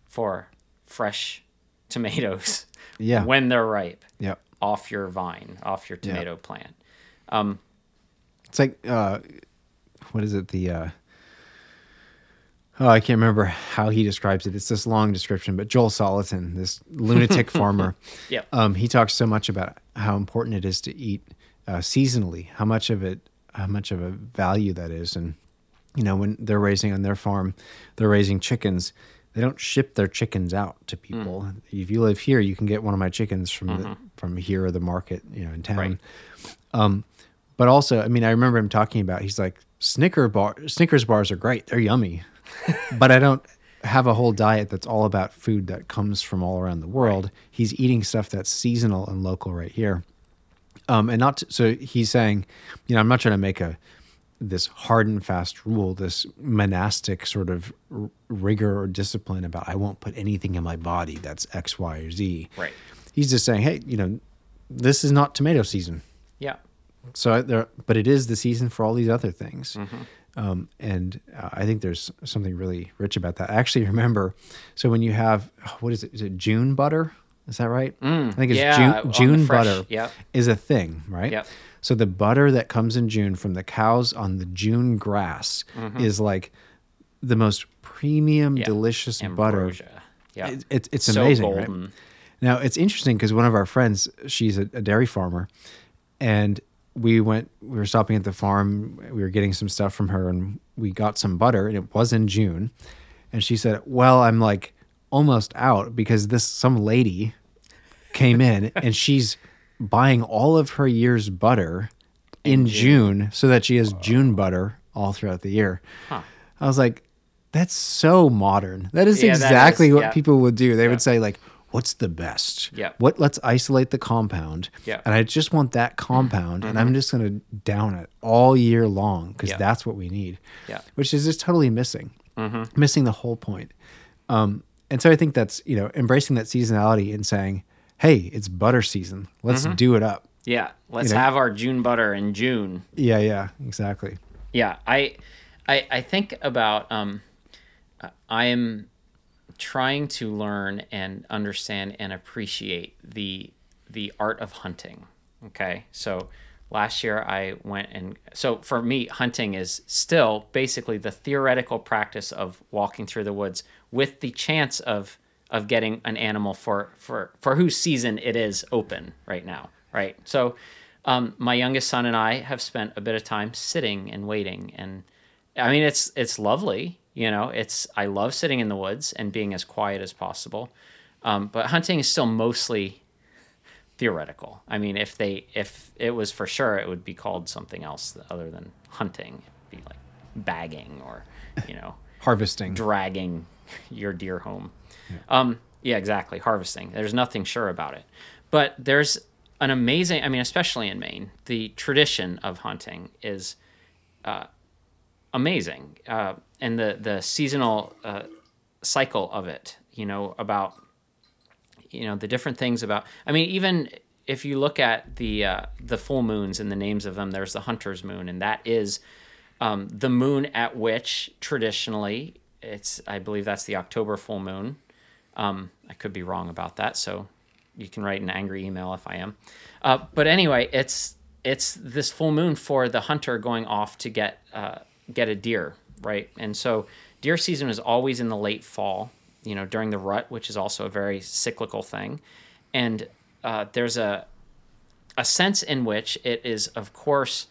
[0.09, 0.49] for
[0.85, 1.43] fresh
[1.89, 2.67] tomatoes
[2.99, 3.25] Yeah.
[3.25, 4.35] when they're ripe Yeah.
[4.61, 6.75] off your vine, off your tomato plant.
[8.49, 9.21] It's like uh
[10.13, 10.49] what is it?
[10.49, 10.89] The uh
[12.79, 14.55] Oh, I can't remember how he describes it.
[14.55, 17.97] It's this long description, but Joel Salatin, this lunatic farmer,
[18.29, 18.49] Yep.
[18.53, 21.27] um, he talks so much about how important it is to eat
[21.67, 25.17] uh, seasonally, how much of it, how much of a value that is.
[25.17, 25.35] And,
[25.95, 27.55] you know, when they're raising on their farm,
[27.97, 28.93] they're raising chickens.
[29.33, 31.47] They don't ship their chickens out to people.
[31.47, 31.63] Mm.
[31.71, 34.05] If you live here, you can get one of my chickens from the, mm-hmm.
[34.17, 35.77] from here or the market, you know, in town.
[35.77, 35.99] Right.
[36.73, 37.05] Um,
[37.57, 39.23] but also, I mean, I remember him talking about.
[39.23, 41.67] He's like, Snicker bar, Snickers bars are great.
[41.67, 42.23] They're yummy,
[42.99, 43.45] but I don't
[43.85, 47.31] have a whole diet that's all about food that comes from all around the world.
[47.51, 50.03] He's eating stuff that's seasonal and local right here.
[50.89, 52.47] Um, and not to, so he's saying,
[52.87, 53.77] you know, I'm not trying to make a
[54.41, 59.75] this hard and fast rule, this monastic sort of r- rigor or discipline about I
[59.77, 62.49] won't put anything in my body that's X, Y, or Z.
[62.57, 62.73] Right.
[63.15, 64.21] He's just saying, hey, you know,
[64.69, 66.03] this is not tomato season.
[66.39, 66.57] Yeah.
[67.15, 69.97] So there, but it is the season for all these other things, Mm-hmm.
[70.37, 73.49] um, and uh, I think there's something really rich about that.
[73.51, 74.35] I actually remember.
[74.75, 76.13] So when you have what is it?
[76.13, 77.13] Is it June butter?
[77.49, 77.99] Is that right?
[78.01, 79.87] Mm, I think it's yeah, June, June fresh- butter.
[79.89, 80.11] yep.
[80.33, 81.31] is a thing, right?
[81.31, 81.47] Yep.
[81.81, 85.65] So the butter that comes in June from the cows on the June grass
[85.99, 86.53] is like
[87.23, 88.59] the most premium, Mm-hmm.
[88.59, 88.65] Yeah.
[88.65, 89.73] delicious butter.
[90.35, 90.49] Yeah.
[90.49, 91.81] It, it's it's So amazing, golden.
[91.83, 91.91] right?
[92.43, 95.49] Now it's interesting because one of our friends, she's a, a dairy farmer,
[96.21, 96.61] and
[96.95, 97.51] we went.
[97.63, 98.99] We were stopping at the farm.
[99.13, 102.13] We were getting some stuff from her, and we got some butter, and it was
[102.13, 102.71] in June.
[103.33, 104.75] And she said, "Well, I'm like
[105.11, 107.35] almost out because this some lady
[108.13, 109.37] came in, and she's
[109.81, 111.91] buying all of her year's butter
[112.45, 113.29] in, June.
[113.33, 116.23] so that she has June butter all throughout the year." Huh.
[116.61, 117.03] I was like,
[117.53, 118.89] that's so modern.
[118.93, 120.11] That is Yeah, exactly is, what yeah.
[120.13, 120.75] people would do.
[120.77, 120.89] They Yeah.
[120.91, 121.39] would say like,
[121.71, 122.71] what's the best?
[122.75, 122.93] Yeah.
[122.99, 124.71] What let's isolate the compound.
[124.87, 125.01] Yeah.
[125.05, 128.87] And I just want that compound and I'm just going to down it all year
[128.89, 130.39] long because that's what we need.
[130.69, 130.81] Yeah.
[130.95, 132.11] Which is just totally missing.
[132.77, 133.73] Missing the whole point.
[134.31, 137.65] Um, and so I think that's, you know, embracing that seasonality and saying,
[137.99, 139.29] hey, it's butter season.
[139.43, 140.29] Let's do it up.
[140.45, 140.71] Yeah.
[140.89, 142.85] Let's know- have our June butter in June.
[142.95, 144.19] Yeah, yeah, exactly.
[144.53, 145.17] yeah i
[145.69, 147.21] i i think about um
[148.29, 148.89] i am
[149.59, 153.51] trying to learn and understand and appreciate the
[153.91, 155.05] the art of hunting
[155.45, 156.29] okay so
[156.71, 162.31] last year i went and so for me hunting is still basically the theoretical practice
[162.33, 165.19] of walking through the woods with the chance of
[165.51, 170.17] of getting an animal for for for whose season it is open right now right
[170.25, 170.57] so
[171.07, 174.73] um, my youngest son and I have spent a bit of time sitting and waiting,
[174.75, 175.05] and
[175.57, 176.99] I mean it's it's lovely.
[177.15, 180.69] You know, it's I love sitting in the woods and being as quiet as possible.
[181.23, 183.03] Um, but hunting is still mostly
[183.99, 184.63] theoretical.
[184.69, 188.19] I mean, if they if it was for sure, it would be called something else
[188.29, 189.43] other than hunting.
[189.71, 190.01] It'd be like
[190.35, 191.23] bagging or
[191.69, 192.75] you know Harvesting.
[192.75, 193.47] dragging
[193.91, 194.73] your deer home.
[195.29, 196.39] Um, yeah, exactly.
[196.39, 196.91] Harvesting.
[196.93, 198.05] There's nothing sure about it.
[198.51, 199.19] But there's
[199.61, 203.57] an amazing, I mean, especially in Maine, the tradition of hunting is
[204.25, 204.45] uh,
[205.33, 205.99] amazing.
[206.07, 208.23] Uh, and the, the seasonal uh,
[208.83, 210.75] cycle of it, you know, about,
[211.91, 213.89] you know, the different things about, I mean, even
[214.27, 217.53] if you look at the, uh, the full moons and the names of them, there's
[217.53, 219.01] the hunter's moon, and that is
[219.61, 222.35] um, the moon at which traditionally
[222.67, 224.77] it's i believe that's the october full moon.
[225.37, 227.29] Um, i could be wrong about that so
[227.77, 229.37] you can write an angry email if i am.
[229.83, 234.43] Uh, but anyway it's it's this full moon for the hunter going off to get
[234.53, 234.79] uh,
[235.13, 236.29] get a deer right?
[236.39, 236.87] And so
[237.21, 239.11] deer season is always in the late fall
[239.45, 242.21] you know during the rut which is also a very cyclical thing.
[242.75, 243.09] And
[243.45, 244.27] uh, there's a
[245.17, 247.47] a sense in which it is of course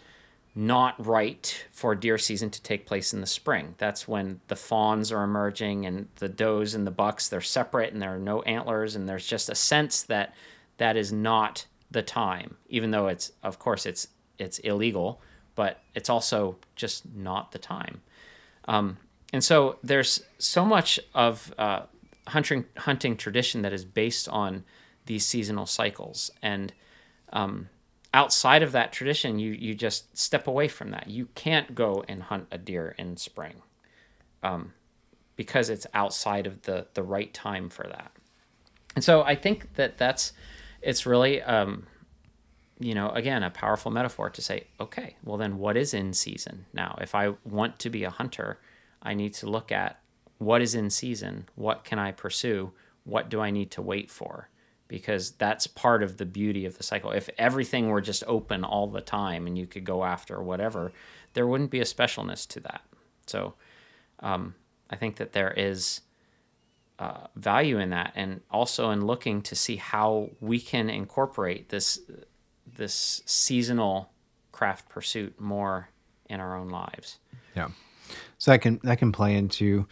[0.55, 3.75] not right for deer season to take place in the spring.
[3.77, 8.01] That's when the fawns are emerging and the does and the bucks they're separate and
[8.01, 10.33] there are no antlers and there's just a sense that
[10.77, 15.21] that is not the time, even though it's of course it's it's illegal,
[15.55, 18.01] but it's also just not the time.
[18.67, 18.97] Um,
[19.33, 21.81] and so there's so much of uh,
[22.27, 24.63] hunting hunting tradition that is based on
[25.05, 26.73] these seasonal cycles and
[27.33, 27.69] um,
[28.15, 31.09] outside of that tradition, you you just step away from that.
[31.09, 33.61] You can't go and hunt a deer in spring,
[34.41, 34.73] um,
[35.35, 38.11] because it's outside of the the right time for that.
[38.95, 40.31] And so I think that that's
[40.81, 41.87] it's really um,
[42.79, 46.65] you know again a powerful metaphor to say okay well then what is in season
[46.73, 48.59] now if i want to be a hunter
[49.01, 50.01] i need to look at
[50.39, 52.73] what is in season what can i pursue
[53.05, 54.49] what do i need to wait for
[54.87, 57.11] because that's part of the beauty of the cycle.
[57.11, 60.91] If everything were just open all the time and you could go after whatever,
[61.33, 62.81] there wouldn't be a specialness to that.
[63.25, 63.55] So
[64.19, 64.55] um,
[64.89, 66.01] I think that there is
[66.99, 71.99] uh, value in that, and also in looking to see how we can incorporate this
[72.77, 74.09] this seasonal
[74.51, 75.89] craft pursuit more
[76.29, 77.19] in our own lives.
[77.55, 77.69] Yeah,
[78.37, 79.87] so that can that can play into,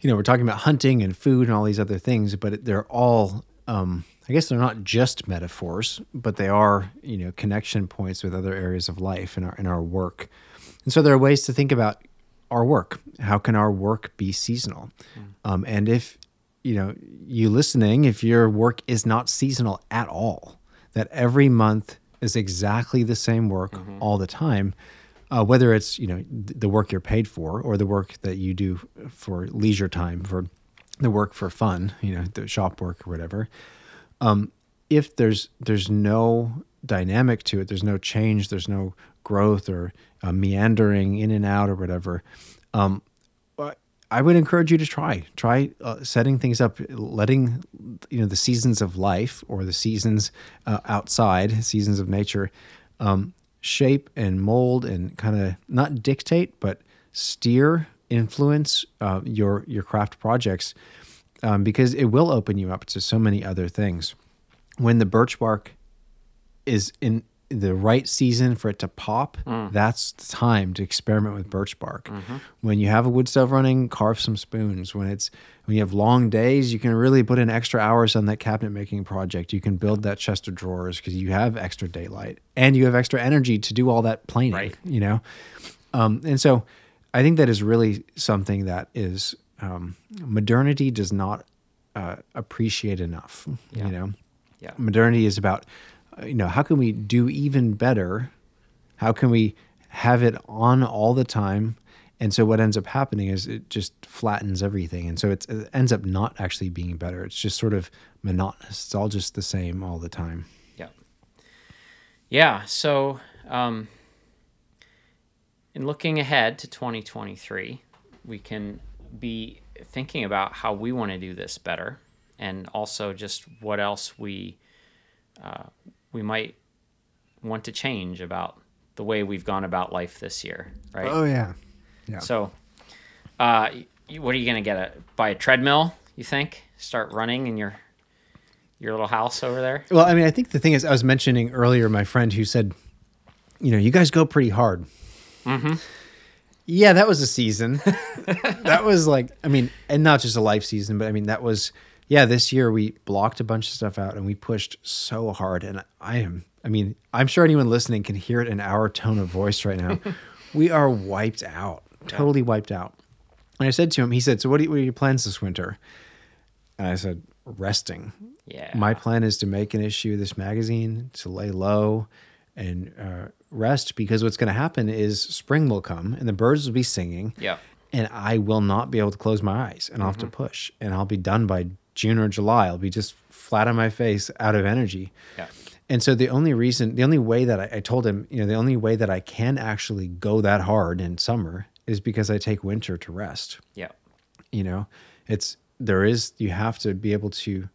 [0.00, 2.86] you know, we're talking about hunting and food and all these other things, but they're
[2.86, 8.24] all um, I guess they're not just metaphors, but they are, you know, connection points
[8.24, 10.28] with other areas of life in our in our work.
[10.84, 12.02] And so there are ways to think about
[12.50, 13.00] our work.
[13.20, 14.90] How can our work be seasonal?
[15.18, 15.22] Mm.
[15.44, 16.18] Um, and if
[16.62, 16.94] you know
[17.26, 20.60] you listening, if your work is not seasonal at all,
[20.94, 24.02] that every month is exactly the same work mm-hmm.
[24.02, 24.74] all the time,
[25.30, 28.54] uh, whether it's you know the work you're paid for or the work that you
[28.54, 30.46] do for leisure time for
[30.98, 33.48] the work for fun, you know, the shop work or whatever.
[34.20, 34.52] Um,
[34.88, 38.94] if there's there's no dynamic to it, there's no change, there's no
[39.24, 39.92] growth or
[40.22, 42.22] uh, meandering in and out or whatever.
[42.72, 43.02] Um,
[44.10, 47.64] I would encourage you to try try uh, setting things up, letting
[48.08, 50.30] you know the seasons of life or the seasons
[50.66, 52.50] uh, outside, seasons of nature,
[53.00, 56.82] um, shape and mold and kind of not dictate but
[57.12, 60.74] steer influence uh, your your craft projects
[61.42, 64.14] um, because it will open you up to so many other things.
[64.78, 65.72] When the birch bark
[66.66, 69.70] is in the right season for it to pop, mm.
[69.70, 72.08] that's the time to experiment with birch bark.
[72.08, 72.36] Mm-hmm.
[72.60, 74.94] When you have a wood stove running, carve some spoons.
[74.94, 75.30] When it's
[75.64, 78.70] when you have long days, you can really put in extra hours on that cabinet
[78.70, 79.52] making project.
[79.52, 82.94] You can build that chest of drawers because you have extra daylight and you have
[82.94, 84.52] extra energy to do all that planing.
[84.52, 84.76] Right.
[84.84, 85.20] You know,
[85.94, 86.64] um, and so
[87.16, 91.46] I think that is really something that is um, modernity does not
[91.94, 93.48] uh, appreciate enough.
[93.72, 93.86] Yeah.
[93.86, 94.12] You know,
[94.60, 94.72] yeah.
[94.76, 95.64] modernity is about
[96.22, 98.30] you know how can we do even better?
[98.96, 99.54] How can we
[99.88, 101.76] have it on all the time?
[102.20, 105.92] And so what ends up happening is it just flattens everything, and so it ends
[105.92, 107.24] up not actually being better.
[107.24, 107.90] It's just sort of
[108.22, 108.84] monotonous.
[108.84, 110.44] It's all just the same all the time.
[110.76, 110.88] Yeah.
[112.28, 112.64] Yeah.
[112.66, 113.20] So.
[113.48, 113.88] Um,
[115.76, 117.82] in looking ahead to 2023,
[118.24, 118.80] we can
[119.20, 122.00] be thinking about how we want to do this better,
[122.38, 124.56] and also just what else we
[125.42, 125.64] uh,
[126.12, 126.54] we might
[127.42, 128.58] want to change about
[128.94, 131.10] the way we've gone about life this year, right?
[131.10, 131.52] Oh yeah,
[132.08, 132.20] yeah.
[132.20, 132.50] So,
[133.38, 133.68] uh,
[134.18, 134.78] what are you gonna get?
[134.78, 135.94] A buy a treadmill?
[136.16, 136.64] You think?
[136.78, 137.76] Start running in your
[138.78, 139.84] your little house over there?
[139.90, 142.46] Well, I mean, I think the thing is, I was mentioning earlier my friend who
[142.46, 142.72] said,
[143.60, 144.86] you know, you guys go pretty hard.
[145.46, 145.74] Mm-hmm.
[146.66, 147.80] Yeah, that was a season.
[148.64, 151.42] that was like, I mean, and not just a life season, but I mean, that
[151.42, 151.72] was,
[152.08, 155.62] yeah, this year we blocked a bunch of stuff out and we pushed so hard.
[155.62, 159.18] And I am, I mean, I'm sure anyone listening can hear it in our tone
[159.18, 160.00] of voice right now.
[160.54, 162.94] we are wiped out, totally wiped out.
[163.60, 165.40] And I said to him, he said, So what are, what are your plans this
[165.40, 165.78] winter?
[166.78, 168.12] And I said, Resting.
[168.46, 168.72] Yeah.
[168.74, 172.08] My plan is to make an issue of this magazine, to lay low
[172.56, 176.66] and uh, rest because what's going to happen is spring will come and the birds
[176.66, 177.34] will be singing.
[177.38, 177.58] Yeah.
[177.92, 180.42] And I will not be able to close my eyes and I'll have to mm-hmm.
[180.42, 182.66] push and I'll be done by June or July.
[182.66, 185.12] I'll be just flat on my face, out of energy.
[185.38, 185.46] Yeah.
[185.88, 188.46] And so the only reason, the only way that I, I told him, you know,
[188.46, 192.38] the only way that I can actually go that hard in summer is because I
[192.38, 193.60] take winter to rest.
[193.74, 193.90] Yeah.
[194.50, 194.86] You know,
[195.28, 197.68] it's, there is, you have to be able to,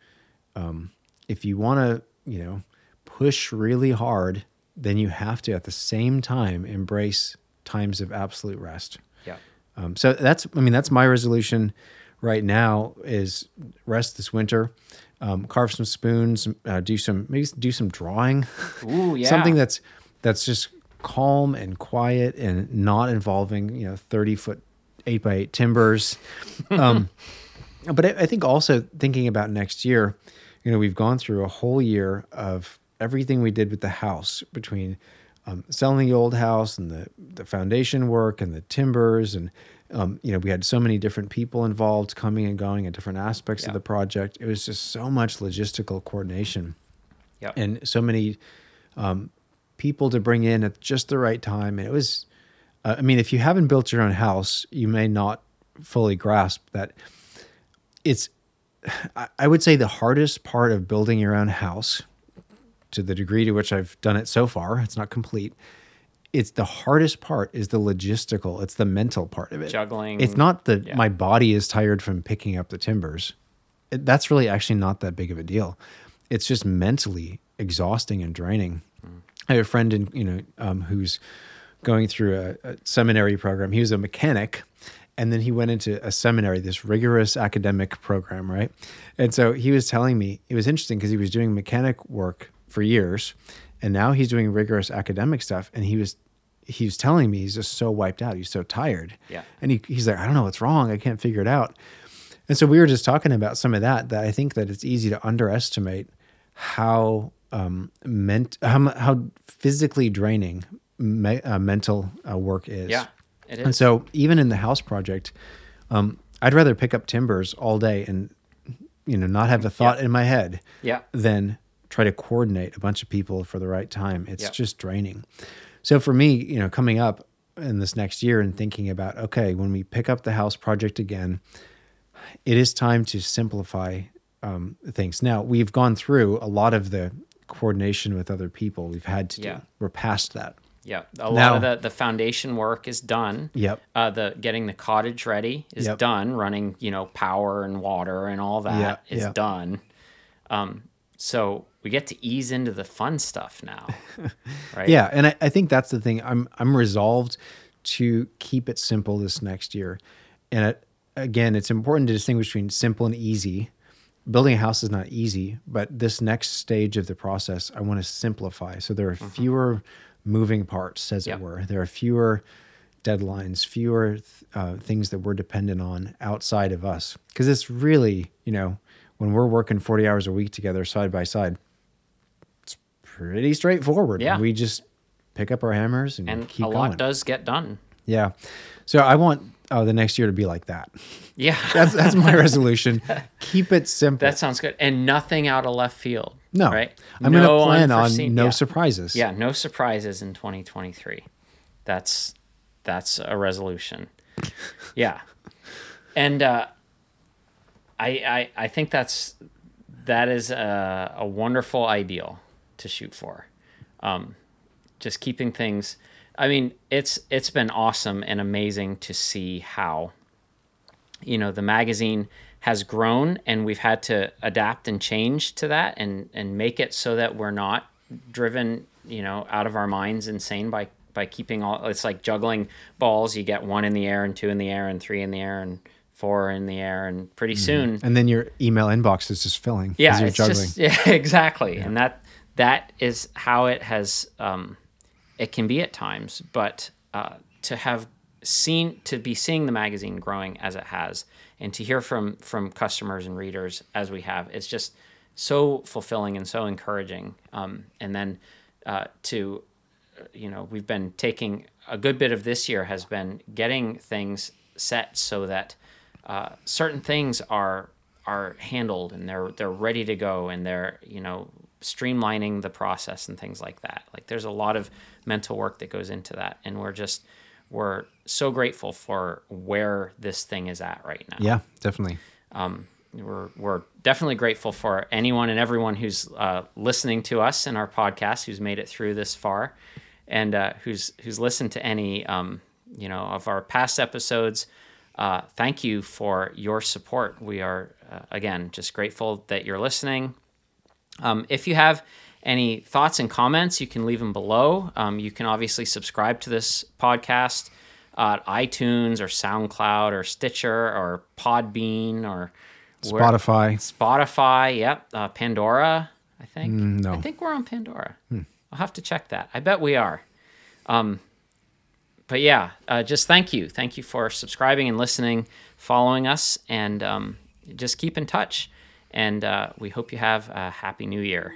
[0.55, 0.91] um,
[1.27, 2.61] if you want to, you know,
[3.05, 4.43] push really hard
[4.81, 8.97] then you have to at the same time embrace times of absolute rest.
[9.25, 9.37] Yeah.
[9.77, 11.73] Um, so that's, I mean, that's my resolution
[12.19, 13.47] right now is
[13.85, 14.71] rest this winter,
[15.21, 18.45] um, carve some spoons, uh, do some, maybe do some drawing.
[18.83, 19.29] Ooh, yeah.
[19.29, 19.81] Something that's,
[20.21, 20.69] that's just
[21.01, 24.61] calm and quiet and not involving you know 30 foot
[25.05, 26.17] 8 by 8 timbers
[26.69, 27.09] um,
[27.91, 30.15] but I, I think also thinking about next year
[30.63, 34.43] you know we've gone through a whole year of everything we did with the house
[34.53, 34.97] between
[35.47, 39.49] um, selling the old house and the, the foundation work and the timbers and
[39.91, 43.17] um, you know we had so many different people involved coming and going at different
[43.19, 43.69] aspects Yeah.
[43.69, 46.75] of the project it was just so much logistical coordination
[47.41, 47.53] Yep.
[47.57, 48.37] and so many
[48.95, 49.31] um,
[49.77, 51.79] people to bring in at just the right time.
[51.79, 52.27] And it was,
[52.85, 55.41] uh, I mean, if you haven't built your own house, you may not
[55.81, 56.91] fully grasp that
[58.03, 58.29] it's,
[59.39, 62.03] I would say the hardest part of building your own house,
[62.91, 65.53] to the degree to which I've done it so far, it's not complete.
[66.33, 68.61] It's the hardest part is the logistical.
[68.63, 69.69] It's the mental part of it.
[69.69, 70.21] Juggling.
[70.21, 70.95] It's not the Yeah.
[70.95, 73.33] my body is tired from picking up the timbers.
[73.91, 75.77] It, that's really actually not that big of a deal.
[76.29, 78.81] It's just mentally exhausting and draining.
[79.49, 81.19] I have a friend in you know um, who's
[81.83, 83.73] going through a, a seminary program.
[83.73, 84.63] He was a mechanic,
[85.17, 88.71] and then he went into a seminary, this rigorous academic program, right?
[89.17, 92.53] And so he was telling me it was interesting because he was doing mechanic work
[92.71, 93.33] for years,
[93.81, 95.69] and now he's doing rigorous academic stuff.
[95.73, 96.15] And he was
[96.65, 98.35] he was telling me he's just so wiped out.
[98.35, 99.17] He's so tired.
[99.29, 99.41] Yeah.
[99.61, 100.91] And he, he's like, I don't know what's wrong.
[100.91, 101.75] I can't figure it out.
[102.47, 104.09] And so we were just talking about some of that.
[104.09, 106.07] That I think that it's easy to underestimate
[106.53, 110.63] how um, ment how, how physically draining
[110.97, 112.89] me, uh, mental uh, work is.
[112.89, 113.07] Yeah,
[113.47, 113.65] it is.
[113.65, 115.33] And so even in the house project,
[115.89, 118.33] um, I'd rather pick up timbers all day and
[119.05, 121.01] you know not have a thought in my head Yeah.
[121.11, 121.57] than
[121.91, 124.25] try to coordinate a bunch of people for the right time.
[124.27, 124.53] It's Yep.
[124.53, 125.23] just draining.
[125.83, 127.27] So for me, you know, coming up
[127.57, 130.97] in this next year and thinking about okay, when we pick up the house project
[130.99, 131.39] again,
[132.45, 134.01] it is time to simplify
[134.43, 135.21] um, things.
[135.21, 137.11] Now we've gone through a lot of the
[137.45, 138.87] coordination with other people.
[138.87, 139.55] We've had to Yeah.
[139.57, 139.61] do.
[139.79, 140.55] We're past that.
[140.83, 143.51] Yeah, a Now- lot of the, the foundation work is done.
[143.53, 143.81] Yep.
[143.93, 145.97] Uh, the getting the cottage ready is Yep.
[145.99, 146.33] done.
[146.33, 149.33] Running, you know, power and water and all that is Yeah, yeah.
[149.33, 149.79] done.
[150.49, 150.83] Um,
[151.21, 153.87] so we get to ease into the fun stuff now,
[154.75, 154.89] right?
[154.89, 156.21] Yeah, and I, I think that's the thing.
[156.23, 157.37] I'm I'm resolved
[157.83, 159.99] to keep it simple this next year,
[160.51, 160.83] and it,
[161.15, 163.69] again, it's important to distinguish between simple and easy.
[164.29, 167.99] Building a house is not easy, but this next stage of the process, I want
[167.99, 168.79] to simplify.
[168.79, 169.83] So there are fewer
[170.25, 171.29] moving parts, as Mm-hmm.
[171.29, 171.39] Yep.
[171.39, 171.65] it were.
[171.65, 172.43] There are fewer
[173.03, 174.19] deadlines, fewer
[174.53, 177.17] uh, things that we're dependent on outside of us.
[177.29, 178.77] Because it's really, you know,
[179.21, 181.57] when we're working 40 hours a week together side by side,
[182.63, 184.19] it's pretty straightforward.
[184.19, 184.39] Yeah.
[184.39, 184.81] We just
[185.35, 186.89] pick up our hammers and, and keep a going.
[186.89, 187.77] lot does get done.
[188.07, 188.31] Yeah.
[188.87, 190.89] So I want uh, the next year to be like that.
[191.35, 192.99] Yeah, That's that's my resolution.
[193.39, 194.25] Keep it simple.
[194.25, 194.75] that sounds good.
[194.79, 196.35] And nothing out of left field.
[196.51, 196.91] no, right?
[197.21, 198.49] I'm No to plan on no yeah.
[198.49, 199.15] surprises.
[199.15, 201.23] Yeah, no surprises in 2023.
[201.85, 202.33] That's
[202.83, 204.07] that's a resolution.
[204.95, 205.21] Yeah,
[206.15, 206.65] and uh,
[208.01, 209.35] I, I I think that's
[210.05, 212.39] that is a, a wonderful ideal
[212.77, 213.45] to shoot for.
[213.99, 214.35] Um,
[214.99, 215.97] just keeping things.
[216.37, 220.13] I mean, it's it's been awesome and amazing to see how
[221.23, 222.27] you know the magazine
[222.61, 226.93] has grown and we've had to adapt and change to that and and make it
[226.93, 227.89] so that we're not
[228.31, 232.67] driven you know out of our minds insane by by keeping all it's like juggling
[232.99, 235.31] balls you get one in the air and two in the air and three in
[235.31, 235.79] the air and
[236.21, 239.95] four in the air and pretty soon And then your email inbox is just filling.
[239.97, 240.67] yeah, you're it's juggling.
[240.67, 242.23] just yeah, exactly, and that
[242.55, 244.29] that is how it has.
[244.39, 244.77] Um,
[245.37, 248.05] it can be at times, but uh, to have
[248.43, 251.25] seen to be seeing the magazine growing as it has,
[251.59, 254.93] and to hear from from customers and readers as we have, it's just
[255.35, 257.33] so fulfilling and so encouraging.
[257.53, 258.37] Um, and then
[258.85, 259.63] uh, to
[260.33, 264.51] you know we've been taking a good bit of this year has been getting things
[264.77, 265.75] set so that
[266.25, 267.89] uh, certain things are
[268.27, 271.49] are handled and they're they're ready to go and they're you know
[271.81, 274.91] streamlining the process and things like that like there's a lot of
[275.25, 277.25] mental work that goes into that and we're just
[277.71, 282.19] we're so grateful for where this thing is at right now yeah, definitely.
[283.13, 287.87] we're, we're definitely grateful for anyone and everyone who's uh, listening to us in our
[287.87, 289.75] podcast, who's made it through this far,
[290.27, 292.61] and uh, who's who's listened to any um,
[292.97, 294.67] you know of our past episodes.
[295.21, 297.39] Uh, thank you for your support.
[297.39, 300.33] We are uh, again just grateful that you're listening.
[301.19, 302.03] Um, if you have
[302.41, 304.91] any thoughts and comments, you can leave them below.
[304.95, 307.69] Um, you can obviously subscribe to this podcast
[308.17, 312.51] at iTunes or SoundCloud or Stitcher or Podbean or
[313.03, 313.75] Spotify.
[313.75, 315.07] Spotify, yep.
[315.13, 316.09] Uh, Pandora,
[316.39, 316.73] I think.
[316.73, 317.13] no.
[317.13, 318.17] I think we're on Pandora.
[318.33, 319.51] I'll have to check that.
[319.53, 320.23] I bet we are.
[320.87, 321.19] Um,
[322.31, 323.67] but yeah, uh, just thank you.
[323.67, 327.37] Thank you for subscribing and listening, following us, and um,
[327.75, 328.71] just keep in touch.
[329.11, 331.53] And uh, we hope you have a happy new year.